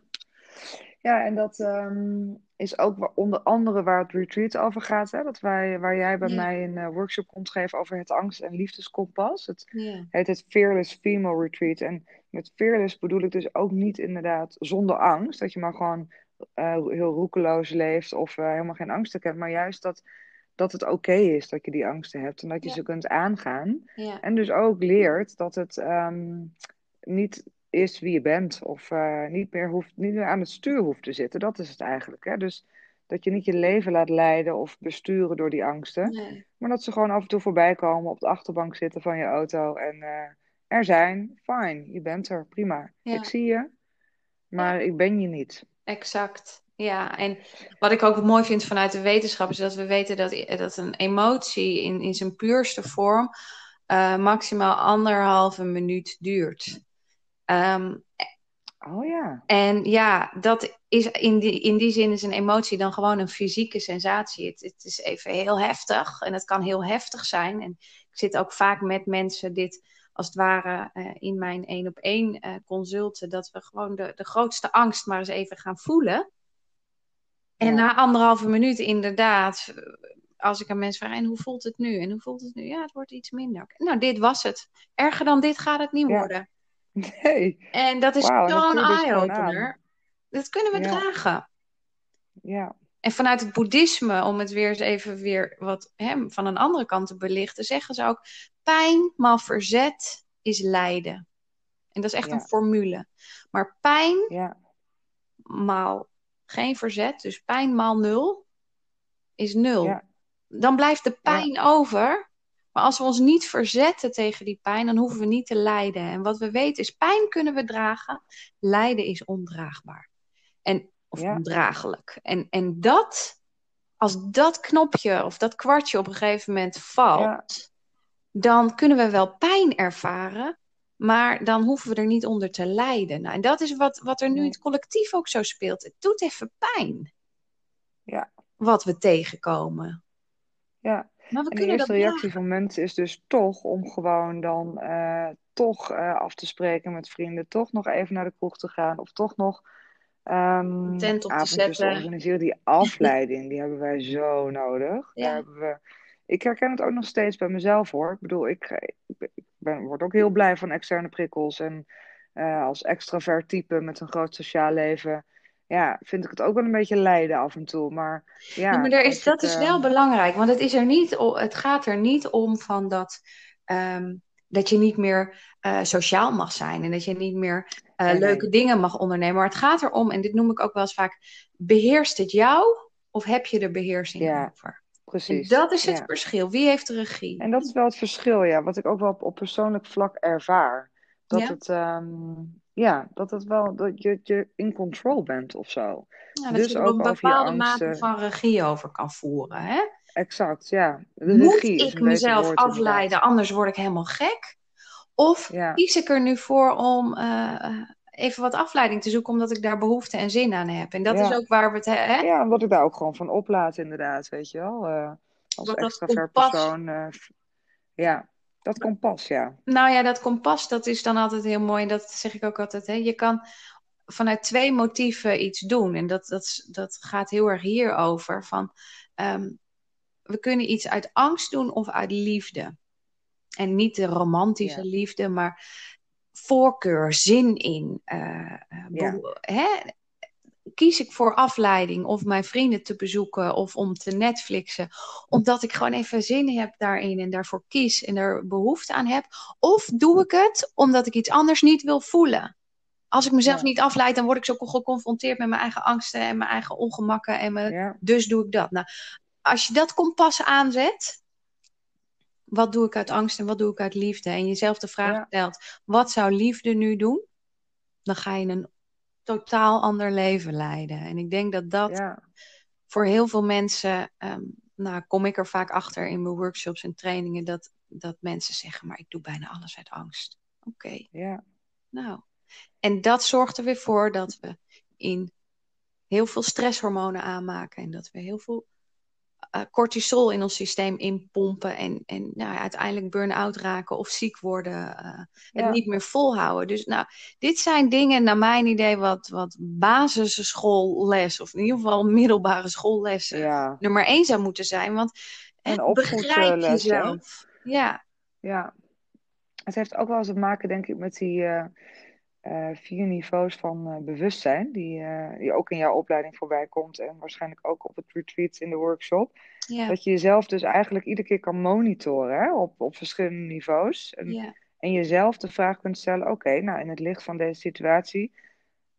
Ja, 1.00 1.26
en 1.26 1.36
dat 1.36 1.60
ehm, 1.60 2.34
is 2.58 2.78
ook 2.78 3.12
onder 3.16 3.40
andere 3.40 3.84
waar 3.84 4.02
het 4.02 4.12
retreat 4.12 4.58
over 4.58 4.82
gaat. 4.82 5.12
Hè? 5.12 5.24
Dat 5.24 5.40
wij, 5.40 5.80
waar 5.80 5.96
jij 5.96 6.18
bij 6.18 6.36
mij 6.36 6.64
een 6.64 6.78
eh, 6.78 6.88
workshop 6.88 7.28
komt 7.28 7.50
geven 7.50 7.80
over 7.80 7.98
het 7.98 8.12
angst- 8.12 8.42
en 8.42 8.56
liefdeskompas. 8.56 9.46
Het 9.46 9.72
heet 10.10 10.28
het 10.28 10.46
Fearless 10.48 10.98
Female 11.02 11.42
Retreat. 11.42 11.82
En 11.82 12.06
met 12.30 12.52
fearless 12.56 13.00
bedoel 13.00 13.22
ik 13.22 13.32
dus 13.32 13.56
ook 13.56 13.72
niet 13.72 13.98
inderdaad 13.98 14.56
zonder 14.60 14.98
angst. 14.98 15.40
Dat 15.40 15.54
je 15.54 15.60
maar 15.60 15.74
gewoon 15.74 16.08
eh, 16.54 16.74
heel 16.74 17.14
roekeloos 17.14 17.70
leeft 17.70 18.14
of 18.14 18.38
eh, 18.38 18.52
helemaal 18.52 18.76
geen 18.76 18.90
angsten 18.90 19.20
kent. 19.20 19.38
Maar 19.38 19.52
juist 19.52 19.82
dat, 19.82 20.04
dat 20.56 20.72
het 20.72 20.86
oké 20.86 21.14
is 21.14 21.50
dat 21.50 21.66
je 21.66 21.72
die 21.72 21.88
angsten 21.88 22.22
hebt 22.22 22.42
en 22.42 22.50
dat 22.50 22.64
je 22.64 22.70
ze 22.70 22.84
kunt 22.84 23.08
aangaan. 23.08 23.84
En 24.22 24.36
dus 24.36 24.52
ook 24.52 24.84
leert 24.84 25.38
dat 25.38 25.56
het 25.56 25.78
ehm, 25.78 26.44
niet 27.02 27.44
is 27.70 28.00
wie 28.00 28.12
je 28.12 28.22
bent. 28.22 28.60
Of 28.64 28.92
eh, 28.92 29.28
niet, 29.28 29.54
meer 29.54 29.70
hoeft, 29.70 29.92
niet 29.96 30.14
meer 30.14 30.26
aan 30.26 30.40
het 30.40 30.50
stuur 30.50 30.80
hoeft 30.80 31.04
te 31.04 31.14
zitten. 31.14 31.40
Dat 31.40 31.60
is 31.60 31.70
het 31.70 31.82
eigenlijk. 31.82 32.24
Hè? 32.26 32.38
Dus 32.38 32.66
Dat 33.06 33.24
je 33.24 33.32
niet 33.32 33.46
je 33.46 33.54
leven 33.54 33.92
laat 33.92 34.10
leiden 34.10 34.56
of 34.56 34.78
besturen 34.80 35.38
door 35.38 35.50
die 35.50 35.66
angsten. 35.66 36.10
Nee. 36.10 36.46
Maar 36.58 36.70
dat 36.70 36.84
ze 36.84 36.92
gewoon 36.92 37.12
af 37.12 37.22
en 37.22 37.28
toe 37.28 37.40
voorbij 37.40 37.76
komen, 37.76 38.12
op 38.12 38.20
de 38.20 38.28
achterbank 38.28 38.76
zitten 38.76 39.02
van 39.02 39.18
je 39.18 39.24
auto. 39.24 39.76
En 39.76 40.02
eh, 40.02 40.30
er 40.68 40.86
zijn, 40.86 41.40
fijn, 41.44 41.92
je 41.92 42.02
bent 42.02 42.30
er, 42.30 42.46
prima. 42.46 42.92
Ja. 43.02 43.14
Ik 43.14 43.26
zie 43.26 43.44
je, 43.44 43.70
maar 44.48 44.82
ik 44.82 44.98
ben 44.98 45.20
je 45.20 45.28
niet. 45.28 45.66
Exact. 45.84 46.66
Ja, 46.76 47.18
en 47.18 47.38
wat 47.80 47.92
ik 47.92 48.04
ook 48.04 48.24
mooi 48.24 48.44
vind 48.44 48.64
vanuit 48.64 48.92
de 48.92 49.02
wetenschap 49.02 49.50
is 49.50 49.58
dat 49.58 49.76
we 49.76 49.86
weten 49.86 50.18
dat, 50.18 50.46
dat 50.58 50.78
een 50.78 50.94
emotie 50.94 51.84
in, 51.84 52.02
in 52.02 52.14
zijn 52.14 52.36
puurste 52.36 52.84
vorm 52.84 53.30
eh, 53.86 54.18
maximaal 54.18 54.76
anderhalve 54.76 55.64
minuut 55.64 56.18
duurt. 56.20 56.86
Ehm, 57.48 57.96
Oh 58.88 59.06
ja, 59.06 59.44
en 59.46 59.84
ja, 59.84 60.32
dat 60.40 60.78
is 60.88 61.12
in 61.12 61.40
die, 61.40 61.60
in 61.60 61.78
die 61.78 61.92
zin 61.92 62.12
is 62.12 62.22
een 62.22 62.32
emotie 62.32 62.78
dan 62.78 62.94
gewoon 62.94 63.20
een 63.20 63.28
fysieke 63.28 63.80
sensatie. 63.80 64.46
Het, 64.48 64.62
het 64.62 64.84
is 64.84 64.98
even 64.98 65.32
heel 65.32 65.60
heftig 65.60 66.22
en 66.22 66.34
het 66.34 66.44
kan 66.44 66.62
heel 66.62 66.86
heftig 66.86 67.26
zijn. 67.26 67.62
En 67.62 67.70
ik 67.80 68.18
zit 68.18 68.38
ook 68.38 68.54
vaak 68.54 68.82
met 68.82 69.06
mensen 69.06 69.54
dit 69.54 69.82
als 70.14 70.26
het 70.26 70.36
ware 70.36 70.90
eh, 70.94 71.12
in 71.14 71.38
mijn 71.38 71.66
één 71.66 71.88
op 71.88 71.98
één 71.98 72.40
eh, 72.40 72.56
consulten, 72.66 73.30
dat 73.30 73.50
we 73.52 73.62
gewoon 73.62 73.96
de, 73.96 74.12
de 74.16 74.26
grootste 74.26 74.72
angst 74.72 75.06
maar 75.06 75.20
eens 75.20 75.28
even 75.28 75.58
gaan 75.58 75.78
voelen. 75.78 76.32
En 77.58 77.68
Ja. 77.68 77.74
na 77.74 77.96
anderhalve 77.96 78.50
minuut 78.50 78.80
inderdaad, 78.80 79.74
als 80.38 80.62
ik 80.62 80.70
aan 80.70 80.80
mensen 80.80 81.08
vraag, 81.08 81.18
en 81.18 81.26
hoe 81.26 81.38
voelt 81.38 81.64
het 81.64 81.78
nu? 81.78 82.00
En 82.00 82.12
hoe 82.12 82.22
voelt 82.22 82.42
het 82.42 82.56
nu? 82.56 82.64
Ja, 82.64 82.82
het 82.82 82.92
wordt 82.92 83.12
iets 83.12 83.32
minder. 83.32 83.74
Nou, 83.78 84.00
dit 84.00 84.18
was 84.18 84.44
het. 84.44 84.70
Erger 84.96 85.26
dan 85.26 85.40
dit 85.40 85.58
gaat 85.58 85.80
het 85.80 85.92
niet 85.92 86.08
Ja. 86.08 86.20
worden. 86.20 86.50
nee, 87.24 87.68
En 87.72 88.00
dat 88.00 88.16
is 88.16 88.24
dat 88.28 88.50
zo'n 88.50 88.62
dus 88.62 88.70
gewoon 88.70 88.98
eye-opener. 88.98 89.80
Dat 90.30 90.50
kunnen 90.50 90.72
we 90.72 90.80
Ja. 90.82 91.00
dragen. 91.00 91.50
ja, 92.42 92.76
En 93.00 93.12
vanuit 93.12 93.40
het 93.42 93.54
boeddhisme, 93.54 94.24
om 94.24 94.40
het 94.40 94.50
weer 94.52 94.70
eens 94.70 94.80
even 94.80 95.16
weer 95.16 95.56
wat 95.60 95.94
hè, 95.96 96.30
van 96.30 96.46
een 96.46 96.58
andere 96.58 96.86
kant 96.86 97.08
te 97.08 97.18
belichten, 97.18 97.64
zeggen 97.64 97.96
ze 97.96 98.04
ook: 98.04 98.22
pijn 98.64 99.14
maal 99.16 99.38
verzet 99.38 100.26
is 100.42 100.60
lijden. 100.62 101.28
En 101.92 102.02
dat 102.02 102.12
is 102.12 102.18
echt 102.18 102.28
Ja. 102.28 102.34
een 102.34 102.42
formule. 102.42 103.08
Maar 103.52 103.78
pijn 103.82 104.26
ja, 104.30 104.58
maal 105.36 106.08
geen 106.46 106.76
verzet, 106.76 107.22
dus 107.22 107.40
pijn 107.40 107.76
maal 107.76 107.98
nul, 107.98 108.46
is 109.36 109.54
nul. 109.54 109.84
ja, 109.84 110.04
Dan 110.48 110.76
blijft 110.76 111.04
de 111.04 111.12
pijn 111.22 111.60
over. 111.60 112.27
Maar 112.78 112.86
als 112.86 112.98
we 112.98 113.04
ons 113.04 113.20
niet 113.20 113.46
verzetten 113.46 114.12
tegen 114.12 114.46
die 114.46 114.60
pijn, 114.62 114.86
dan 114.86 114.98
hoeven 114.98 115.20
we 115.20 115.26
niet 115.26 115.46
te 115.46 115.56
lijden. 115.56 116.02
En 116.02 116.22
wat 116.22 116.38
we 116.38 116.52
weten 116.52 116.84
is, 116.84 116.90
pijn 116.92 117.30
kunnen 117.30 117.54
we 117.54 117.64
dragen, 117.64 118.24
lijden 118.60 119.06
is 119.06 119.26
ondraagbaar. 119.26 120.10
En, 120.62 120.90
of 121.08 121.22
Ja. 121.22 121.36
ondraaglijk. 121.36 122.20
En, 122.22 122.48
en 122.50 122.82
dat, 122.82 123.42
als 123.96 124.30
dat 124.30 124.60
knopje 124.60 125.26
of 125.26 125.38
dat 125.38 125.56
kwartje 125.56 125.98
op 125.98 126.08
een 126.08 126.14
gegeven 126.14 126.54
moment 126.54 126.78
valt, 126.78 127.22
Ja. 127.22 127.46
dan 128.32 128.76
kunnen 128.76 128.98
we 128.98 129.10
wel 129.10 129.36
pijn 129.38 129.76
ervaren, 129.76 130.60
maar 130.96 131.44
dan 131.44 131.64
hoeven 131.64 131.90
we 131.90 131.96
er 131.96 132.06
niet 132.06 132.26
onder 132.26 132.52
te 132.52 132.66
lijden. 132.66 133.22
Nou, 133.22 133.36
en 133.36 133.42
dat 133.42 133.62
is 133.62 133.76
wat, 133.76 134.00
wat 134.00 134.22
er 134.22 134.30
nu 134.30 134.38
in 134.40 134.46
het 134.46 134.58
collectief 134.60 135.14
ook 135.14 135.28
zo 135.28 135.44
speelt. 135.44 135.84
Het 135.84 135.96
doet 136.00 136.22
even 136.22 136.52
pijn. 136.58 137.14
Ja. 138.04 138.32
Wat 138.56 138.84
we 138.84 138.98
tegenkomen. 138.98 140.04
ja. 140.80 141.10
Maar 141.30 141.44
we 141.44 141.50
En 141.50 141.56
de 141.56 141.66
eerste 141.66 141.78
dat 141.78 141.96
reactie 141.98 142.32
van 142.32 142.48
mensen 142.48 142.84
is 142.84 142.94
dus 142.94 143.24
toch 143.28 143.64
om 143.64 143.90
gewoon 143.90 144.42
dan 144.42 144.80
eh, 144.80 145.28
toch 145.54 145.92
eh, 145.92 146.16
af 146.16 146.36
te 146.36 146.46
spreken 146.46 146.94
met 146.94 147.10
vrienden, 147.10 147.48
toch 147.48 147.72
nog 147.72 147.88
even 147.88 148.14
naar 148.14 148.24
de 148.26 148.34
kroeg 148.38 148.58
te 148.58 148.68
gaan 148.68 149.00
of 149.00 149.12
toch 149.12 149.36
nog 149.36 149.62
ehm 150.24 150.66
Een 150.66 150.98
tent 150.98 151.24
op 151.24 151.30
te 151.32 151.36
avondjes 151.36 151.66
te 151.66 151.74
zetten. 151.74 151.96
organiseren. 151.98 152.40
Die 152.40 152.56
afleiding, 152.64 153.50
die 153.50 153.60
hebben 153.60 153.80
wij 153.80 154.02
zo 154.04 154.50
nodig. 154.50 155.12
Ja. 155.14 155.24
Daar 155.26 155.34
hebben 155.36 155.54
we... 155.60 155.78
Ik 156.26 156.42
herken 156.42 156.72
het 156.72 156.82
ook 156.82 156.92
nog 156.92 157.06
steeds 157.06 157.36
bij 157.38 157.50
mezelf 157.50 157.92
hoor. 157.92 158.12
Ik 158.12 158.20
bedoel, 158.20 158.48
ik, 158.50 158.70
ik 159.06 159.16
ben- 159.18 159.32
ik 159.36 159.44
ben, 159.58 159.82
word 159.84 160.02
ook 160.02 160.14
heel 160.14 160.30
blij 160.30 160.58
van 160.58 160.72
externe 160.72 161.10
prikkels. 161.10 161.60
En 161.60 161.86
eh, 162.34 162.64
als 162.64 162.82
extravert 162.82 163.48
type 163.48 163.82
met 163.82 164.00
een 164.00 164.08
groot 164.08 164.36
sociaal 164.36 164.72
leven, 164.74 165.26
ja, 165.68 165.98
vind 166.04 166.24
ik 166.24 166.30
het 166.30 166.42
ook 166.42 166.54
wel 166.56 166.64
een 166.64 166.72
beetje 166.72 166.96
lijden 166.96 167.38
af 167.38 167.56
en 167.56 167.66
toe. 167.66 167.94
Maar 167.94 168.24
ja, 168.54 168.72
Ja, 168.72 168.78
maar 168.78 168.92
er 168.92 169.04
is, 169.04 169.24
dat 169.24 169.44
is 169.44 169.54
eh, 169.54 169.60
wel 169.60 169.82
belangrijk, 169.82 170.36
want 170.36 170.50
het, 170.50 170.60
is 170.60 170.74
er 170.74 170.86
niet, 170.86 171.18
het 171.34 171.56
gaat 171.56 171.86
er 171.86 171.98
niet 171.98 172.28
om 172.28 172.58
van 172.58 172.88
dat, 172.88 173.20
ehm, 173.66 174.16
dat 174.48 174.70
je 174.70 174.78
niet 174.78 174.98
meer 174.98 175.46
eh, 175.60 175.84
sociaal 175.84 176.32
mag 176.32 176.52
zijn 176.52 176.84
en 176.84 176.92
dat 176.92 177.04
je 177.04 177.14
niet 177.14 177.36
meer 177.36 177.68
eh, 177.96 178.06
Nee, 178.06 178.20
nee. 178.20 178.30
leuke 178.30 178.50
dingen 178.50 178.80
mag 178.80 178.98
ondernemen. 179.00 179.36
Maar 179.36 179.46
het 179.46 179.56
gaat 179.56 179.84
erom, 179.84 180.12
en 180.12 180.22
dit 180.22 180.34
noem 180.34 180.52
ik 180.52 180.60
ook 180.60 180.74
wel 180.74 180.84
eens 180.84 180.94
vaak, 180.94 181.18
beheerst 181.52 182.18
het 182.18 182.32
jou 182.32 182.64
of 183.12 183.24
heb 183.24 183.46
je 183.46 183.60
er 183.60 183.72
beheersing 183.72 184.24
Ja, 184.24 184.52
over? 184.52 184.70
En 184.70 184.84
precies. 185.04 185.50
dat 185.50 185.72
is 185.72 185.86
het 185.86 185.98
Ja. 185.98 186.06
verschil. 186.06 186.50
Wie 186.50 186.68
heeft 186.68 186.88
de 186.88 186.94
regie? 186.96 187.40
En 187.40 187.52
dat 187.52 187.66
is 187.66 187.72
wel 187.72 187.86
het 187.86 187.96
verschil, 187.96 188.44
ja, 188.44 188.64
wat 188.64 188.78
ik 188.78 188.86
ook 188.86 189.00
wel 189.00 189.10
op, 189.10 189.22
op 189.22 189.36
persoonlijk 189.36 189.86
vlak 189.86 190.16
ervaar. 190.16 190.92
Dat 191.28 191.40
Ja? 191.40 191.48
het, 191.48 191.70
ehm, 191.70 192.06
ja, 192.74 193.08
dat 193.14 193.32
het 193.32 193.44
wel, 193.44 193.76
dat 193.76 194.02
je, 194.02 194.20
je 194.24 194.48
in 194.56 194.74
control 194.74 195.24
bent 195.24 195.56
of 195.56 195.70
zo. 195.70 195.82
Nou, 195.82 196.08
dat 196.34 196.56
dus 196.56 196.72
je 196.72 196.80
ook 196.80 196.98
een 197.06 197.14
bepaalde 197.14 197.52
mate 197.52 197.96
van 197.98 198.16
regie 198.20 198.64
over 198.64 198.90
kan 198.90 199.12
voeren. 199.12 199.62
Hè? 199.62 199.82
Exact, 200.14 200.70
ja. 200.70 201.00
De 201.14 201.38
Moet 201.38 201.64
ik 201.64 202.00
mezelf 202.00 202.52
afleiden, 202.54 203.04
inderdaad. 203.04 203.30
anders 203.30 203.50
word 203.50 203.70
ik 203.70 203.76
helemaal 203.76 204.04
gek? 204.06 204.58
Of 205.16 205.52
Ja, 205.52 205.74
kies 205.74 205.96
ik 205.96 206.10
er 206.10 206.22
nu 206.22 206.38
voor 206.38 206.72
om 206.72 207.18
eh, 207.18 207.82
even 208.12 208.42
wat 208.42 208.54
afleiding 208.54 209.02
te 209.02 209.10
zoeken, 209.10 209.34
omdat 209.34 209.52
ik 209.52 209.62
daar 209.62 209.78
behoefte 209.78 210.18
en 210.18 210.30
zin 210.30 210.54
aan 210.54 210.68
heb? 210.68 210.94
En 210.94 211.04
dat 211.04 211.20
is 211.20 211.34
ook 211.34 211.48
waar 211.48 211.72
we 211.72 211.78
het 211.78 211.86
hè? 211.86 212.16
Ja, 212.20 212.42
omdat 212.42 212.62
ik 212.64 212.70
daar 212.70 212.84
ook 212.84 212.96
gewoon 212.96 213.16
van 213.16 213.30
oplaat 213.30 213.78
inderdaad, 213.78 214.30
weet 214.30 214.52
je 214.52 214.60
wel. 214.60 214.88
Eh, 214.88 215.12
als 215.56 215.74
extravert 215.74 216.32
kompas. 216.32 216.50
persoon. 216.50 216.88
eh, 216.88 217.08
ja, 217.94 218.28
dat 218.68 218.80
kompas, 218.80 219.28
ja. 219.28 219.56
Nou 219.64 219.92
ja, 219.92 220.02
dat 220.02 220.20
kompas, 220.20 220.68
dat 220.68 220.86
is 220.88 221.04
dan 221.04 221.18
altijd 221.18 221.44
heel 221.44 221.60
mooi. 221.60 221.82
En 221.82 221.88
dat 221.88 222.12
zeg 222.12 222.34
ik 222.34 222.44
ook 222.44 222.60
altijd. 222.60 222.88
Hè? 222.88 222.94
Je 222.94 223.14
kan 223.14 223.42
vanuit 224.06 224.44
twee 224.44 224.72
motieven 224.72 225.44
iets 225.44 225.60
doen. 225.60 225.96
En 225.96 226.08
dat, 226.08 226.28
dat, 226.28 226.68
dat 226.72 226.98
gaat 227.00 227.30
heel 227.30 227.48
erg 227.48 227.62
hierover. 227.62 228.46
Van, 228.46 228.72
ehm, 229.16 229.50
we 230.22 230.40
kunnen 230.40 230.72
iets 230.72 230.88
uit 230.88 231.10
angst 231.14 231.52
doen 231.52 231.72
of 231.72 231.90
uit 231.90 232.12
liefde. 232.12 232.76
En 233.58 233.76
niet 233.76 233.96
de 233.96 234.06
romantische 234.06 234.84
Ja, 234.84 234.90
liefde, 234.90 235.28
maar 235.28 235.66
voorkeur, 236.32 237.14
zin 237.14 237.56
in. 237.56 238.02
eh, 238.04 238.54
eh, 238.54 238.86
ja, 238.92 239.20
hè? 239.42 239.68
Kies 240.78 241.00
ik 241.00 241.12
voor 241.12 241.36
afleiding 241.36 242.06
of 242.06 242.24
mijn 242.24 242.44
vrienden 242.44 242.84
te 242.84 242.96
bezoeken 242.96 243.56
of 243.56 243.76
om 243.76 243.94
te 243.94 244.12
Netflixen, 244.12 244.90
omdat 245.30 245.64
ik 245.64 245.74
gewoon 245.74 245.94
even 245.94 246.24
zin 246.24 246.58
heb 246.58 246.74
daarin 246.78 247.20
en 247.20 247.30
daarvoor 247.30 247.64
kies 247.68 248.04
en 248.04 248.16
er 248.16 248.48
behoefte 248.48 248.94
aan 248.94 249.06
heb? 249.06 249.26
Of 249.60 249.86
doe 249.86 250.24
ik 250.24 250.32
het 250.32 250.72
omdat 250.74 251.08
ik 251.08 251.14
iets 251.14 251.30
anders 251.30 251.62
niet 251.62 251.82
wil 251.82 252.02
voelen? 252.02 252.58
Als 253.08 253.26
ik 253.26 253.32
mezelf 253.32 253.58
ja, 253.58 253.64
niet 253.64 253.80
afleid, 253.80 254.16
dan 254.16 254.26
word 254.26 254.38
ik 254.38 254.46
zo 254.46 254.56
geconfronteerd 254.56 255.38
met 255.38 255.48
mijn 255.48 255.62
eigen 255.62 255.84
angsten 255.84 256.22
en 256.22 256.38
mijn 256.38 256.50
eigen 256.50 256.78
ongemakken. 256.78 257.40
En 257.40 257.54
mijn... 257.54 257.74
ja, 257.74 257.98
Dus 258.00 258.26
doe 258.26 258.46
ik 258.46 258.52
dat. 258.52 258.72
Nou, 258.72 258.86
als 259.42 259.68
je 259.68 259.74
dat 259.74 259.94
kompas 259.94 260.44
aanzet, 260.44 261.24
wat 262.44 262.72
doe 262.72 262.86
ik 262.86 262.96
uit 262.96 263.10
angst 263.10 263.40
en 263.40 263.46
wat 263.46 263.58
doe 263.58 263.72
ik 263.72 263.80
uit 263.80 263.94
liefde? 263.94 264.30
En 264.30 264.48
jezelf 264.48 264.78
de 264.78 264.88
vraag 264.88 265.16
ja, 265.16 265.26
stelt, 265.26 265.82
wat 265.86 266.12
zou 266.12 266.32
liefde 266.32 266.74
nu 266.74 266.96
doen? 266.96 267.26
Dan 268.04 268.16
ga 268.16 268.36
je 268.36 268.48
een 268.48 268.68
totaal 269.28 269.82
ander 269.82 270.12
leven 270.12 270.54
leiden. 270.54 271.00
En 271.00 271.18
ik 271.18 271.30
denk 271.30 271.52
dat 271.52 271.70
dat 271.70 271.90
ja, 271.90 272.24
voor 272.86 273.06
heel 273.06 273.28
veel 273.28 273.44
mensen, 273.44 274.12
ehm, 274.18 274.44
nou 274.76 275.02
kom 275.08 275.26
ik 275.26 275.38
er 275.38 275.48
vaak 275.48 275.70
achter 275.70 276.08
in 276.08 276.22
mijn 276.22 276.36
workshops 276.36 276.84
en 276.84 276.96
trainingen, 276.96 277.44
dat, 277.44 277.72
dat 277.88 278.18
mensen 278.20 278.54
zeggen, 278.54 278.88
maar 278.88 279.00
ik 279.00 279.10
doe 279.10 279.22
bijna 279.22 279.50
alles 279.50 279.78
uit 279.78 279.90
angst. 279.90 280.38
Oké, 280.60 281.08
ja, 281.12 281.44
nou. 281.90 282.22
En 282.80 283.02
dat 283.02 283.24
zorgt 283.24 283.58
er 283.58 283.64
weer 283.64 283.76
voor 283.76 284.12
dat 284.12 284.38
we 284.42 284.58
in 284.98 285.32
heel 286.08 286.26
veel 286.26 286.44
stresshormonen 286.44 287.24
aanmaken 287.24 287.84
en 287.84 287.92
dat 287.92 288.12
we 288.12 288.20
heel 288.20 288.38
veel 288.38 288.66
eh, 289.52 289.62
cortisol 289.72 290.32
in 290.32 290.42
ons 290.42 290.56
systeem 290.56 290.98
inpompen 290.98 291.78
en, 291.78 292.04
en 292.06 292.32
nou, 292.34 292.54
ja, 292.54 292.60
uiteindelijk 292.60 293.12
burn-out 293.12 293.56
raken 293.56 293.98
of 293.98 294.08
ziek 294.08 294.40
worden, 294.40 294.98
eh, 294.98 295.18
het 295.18 295.28
ja, 295.52 295.70
niet 295.70 295.86
meer 295.86 296.02
volhouden. 296.02 296.68
Dus 296.68 296.86
nou, 296.86 297.06
dit 297.40 297.58
zijn 297.58 297.90
dingen 297.90 298.24
naar 298.24 298.38
mijn 298.38 298.66
idee 298.66 298.98
wat, 298.98 299.28
wat 299.28 299.56
basisschoolles 299.60 301.42
of 301.42 301.54
in 301.54 301.62
ieder 301.62 301.76
geval 301.76 302.04
middelbare 302.04 302.70
schoolles 302.70 303.30
ja. 303.30 303.76
nummer 303.80 304.06
één 304.06 304.26
zou 304.26 304.42
moeten 304.42 304.66
zijn. 304.66 304.94
Want 304.94 305.20
hè, 305.62 305.76
En 305.76 305.94
begrijp 305.94 306.62
jezelf. 306.62 307.46
Ja, 307.64 308.06
Ja. 308.40 308.74
Het 309.64 309.76
heeft 309.76 309.96
ook 309.96 310.08
wel 310.08 310.18
eens 310.18 310.28
te 310.28 310.34
maken, 310.34 310.70
denk 310.70 310.88
ik, 310.88 310.98
met 310.98 311.14
die 311.14 311.44
eh, 311.44 311.66
eh, 312.48 312.70
vier 312.74 313.06
niveaus 313.06 313.56
van 313.56 313.88
eh, 313.88 313.98
bewustzijn, 313.98 314.72
die, 314.72 315.04
eh, 315.04 315.38
die 315.38 315.54
ook 315.54 315.70
in 315.70 315.78
jouw 315.78 315.94
opleiding 315.94 316.38
voorbij 316.38 316.68
komt 316.68 317.00
en 317.00 317.16
waarschijnlijk 317.20 317.68
ook 317.68 317.90
op 317.90 317.96
het 317.96 318.06
retreat 318.14 318.58
in 318.58 318.70
de 318.70 318.76
workshop. 318.76 319.32
ja, 319.68 319.88
Dat 319.88 320.04
je 320.04 320.12
jezelf 320.12 320.46
dus 320.46 320.62
eigenlijk 320.62 321.06
iedere 321.06 321.28
keer 321.28 321.40
kan 321.40 321.62
monitoren 321.62 322.40
hè, 322.40 322.54
op, 322.54 322.82
op 322.82 322.96
verschillende 322.96 323.54
niveaus. 323.54 324.14
En, 324.14 324.32
ja, 324.32 324.54
en 324.80 324.92
jezelf 324.92 325.38
de 325.38 325.48
vraag 325.48 325.80
kunt 325.80 325.98
stellen: 325.98 326.32
oké, 326.32 326.62
nou 326.62 326.80
in 326.80 326.90
het 326.90 327.00
licht 327.00 327.24
van 327.24 327.38
deze 327.38 327.60
situatie, 327.60 328.32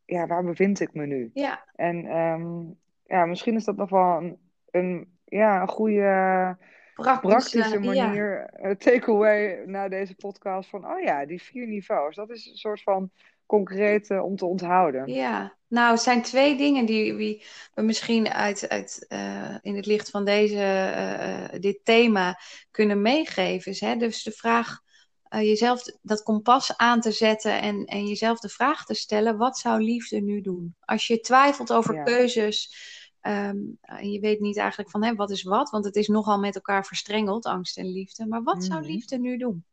ja, 0.04 0.26
waar 0.26 0.44
bevind 0.44 0.80
ik 0.80 0.94
me 0.94 1.06
nu? 1.06 1.30
ja, 1.34 1.64
En 1.74 2.06
ehm, 2.06 2.60
ja, 3.06 3.26
misschien 3.26 3.54
is 3.54 3.64
dat 3.64 3.76
nog 3.76 3.90
wel 3.90 4.16
een, 4.16 4.38
een, 4.70 5.18
ja, 5.24 5.60
een 5.60 5.68
goede 5.68 6.56
Praktische, 6.94 7.78
manier, 7.78 8.50
takeaway 8.78 9.64
na 9.66 9.88
deze 9.88 10.14
podcast. 10.14 10.70
Van, 10.70 10.90
oh 10.90 11.00
ja, 11.00 11.26
die 11.26 11.42
vier 11.42 11.66
niveaus. 11.66 12.16
Dat 12.16 12.30
is 12.30 12.46
een 12.46 12.56
soort 12.56 12.82
van 12.82 13.10
concreet 13.48 14.10
eh, 14.10 14.24
om 14.24 14.36
te 14.36 14.46
onthouden. 14.46 15.12
Ja, 15.12 15.56
nou, 15.68 15.92
het 15.92 16.02
zijn 16.02 16.22
twee 16.22 16.56
dingen 16.56 16.86
die, 16.86 17.16
die 17.16 17.44
we 17.74 17.82
misschien 17.82 18.28
uit, 18.28 18.68
uit, 18.68 19.06
eh, 19.08 19.56
in 19.60 19.76
het 19.76 19.86
licht 19.86 20.10
van 20.10 20.24
deze, 20.24 20.62
eh, 20.62 21.60
dit 21.60 21.80
thema 21.84 22.38
kunnen 22.70 23.02
meegeven. 23.02 23.72
Is, 23.72 23.80
hè? 23.80 23.96
Dus 23.96 24.22
de 24.22 24.32
vraag, 24.32 24.80
jezelf 25.28 25.82
dat 26.02 26.22
kompas 26.22 26.76
aan 26.76 27.00
te 27.00 27.10
zetten 27.12 27.60
en, 27.60 27.84
en 27.84 28.06
jezelf 28.06 28.38
de 28.38 28.48
vraag 28.48 28.84
te 28.84 28.94
stellen: 28.94 29.36
wat 29.36 29.58
zou 29.58 29.82
liefde 29.82 30.20
nu 30.20 30.40
doen? 30.40 30.76
Als 30.80 31.06
je 31.06 31.20
twijfelt 31.20 31.72
over 31.72 31.94
Ja. 31.94 32.02
keuzes 32.02 32.72
ehm, 33.20 33.58
en 33.80 34.10
je 34.10 34.20
weet 34.20 34.40
niet 34.40 34.56
eigenlijk 34.56 34.90
van 34.90 35.04
hè, 35.04 35.14
wat 35.14 35.30
is 35.30 35.42
wat, 35.42 35.70
want 35.70 35.84
het 35.84 35.96
is 35.96 36.08
nogal 36.08 36.38
met 36.38 36.54
elkaar 36.54 36.86
verstrengeld, 36.86 37.46
angst 37.46 37.78
en 37.78 37.92
liefde. 37.92 38.26
Maar 38.26 38.42
wat 38.42 38.64
zou 38.64 38.80
Mhm. 38.80 38.90
liefde 38.90 39.18
nu 39.18 39.36
doen? 39.36 39.64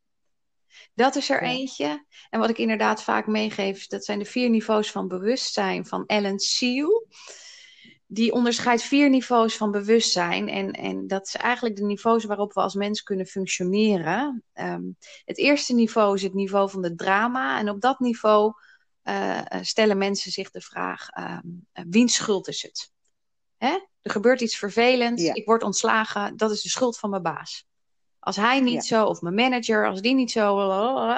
Dat 0.94 1.16
is 1.16 1.30
er 1.30 1.44
Ja. 1.44 1.50
eentje. 1.52 2.06
En 2.30 2.40
wat 2.40 2.50
ik 2.50 2.58
inderdaad 2.58 3.04
vaak 3.04 3.28
meegeef, 3.28 3.88
dat 3.88 4.06
zijn 4.06 4.20
de 4.20 4.26
vier 4.26 4.50
niveaus 4.50 4.92
van 4.92 5.08
bewustzijn 5.08 5.86
van 5.86 6.06
Ellen 6.06 6.40
Seal. 6.40 7.08
Die 8.08 8.32
onderscheidt 8.32 8.82
vier 8.82 9.10
niveaus 9.10 9.58
van 9.58 9.72
bewustzijn. 9.72 10.50
En, 10.50 10.72
en 10.72 11.08
dat 11.08 11.28
is 11.28 11.36
eigenlijk 11.36 11.76
de 11.76 11.84
niveaus 11.84 12.24
waarop 12.24 12.54
we 12.54 12.62
als 12.62 12.74
mens 12.74 13.04
kunnen 13.04 13.26
functioneren. 13.26 14.44
Ehm, 14.54 14.84
het 15.26 15.38
eerste 15.38 15.74
niveau 15.74 16.16
is 16.16 16.22
het 16.22 16.34
niveau 16.34 16.70
van 16.70 16.82
de 16.82 16.96
drama. 16.96 17.60
En 17.60 17.70
op 17.70 17.82
dat 17.82 18.00
niveau 18.00 18.54
eh, 19.02 19.40
eh, 19.40 19.46
stellen 19.62 19.98
mensen 19.98 20.32
zich 20.32 20.52
de 20.52 20.62
vraag: 20.62 21.10
eh, 21.10 21.38
wiens 21.90 22.14
schuld 22.14 22.48
is 22.48 22.62
het? 22.62 22.92
Hè? 23.58 23.80
Er 24.02 24.12
gebeurt 24.12 24.42
iets 24.42 24.58
vervelends, 24.58 25.22
Ja. 25.24 25.34
ik 25.34 25.46
word 25.46 25.64
ontslagen, 25.64 26.38
dat 26.38 26.52
is 26.52 26.62
de 26.62 26.70
schuld 26.70 26.98
van 26.98 27.10
mijn 27.10 27.22
baas. 27.22 27.66
Als 28.26 28.36
hij 28.36 28.60
niet 28.60 28.74
Ja. 28.74 28.82
zo, 28.82 29.06
of 29.06 29.22
mijn 29.22 29.36
manager, 29.36 29.88
als 29.88 30.02
die 30.02 30.14
niet 30.14 30.32
zo, 30.32 30.56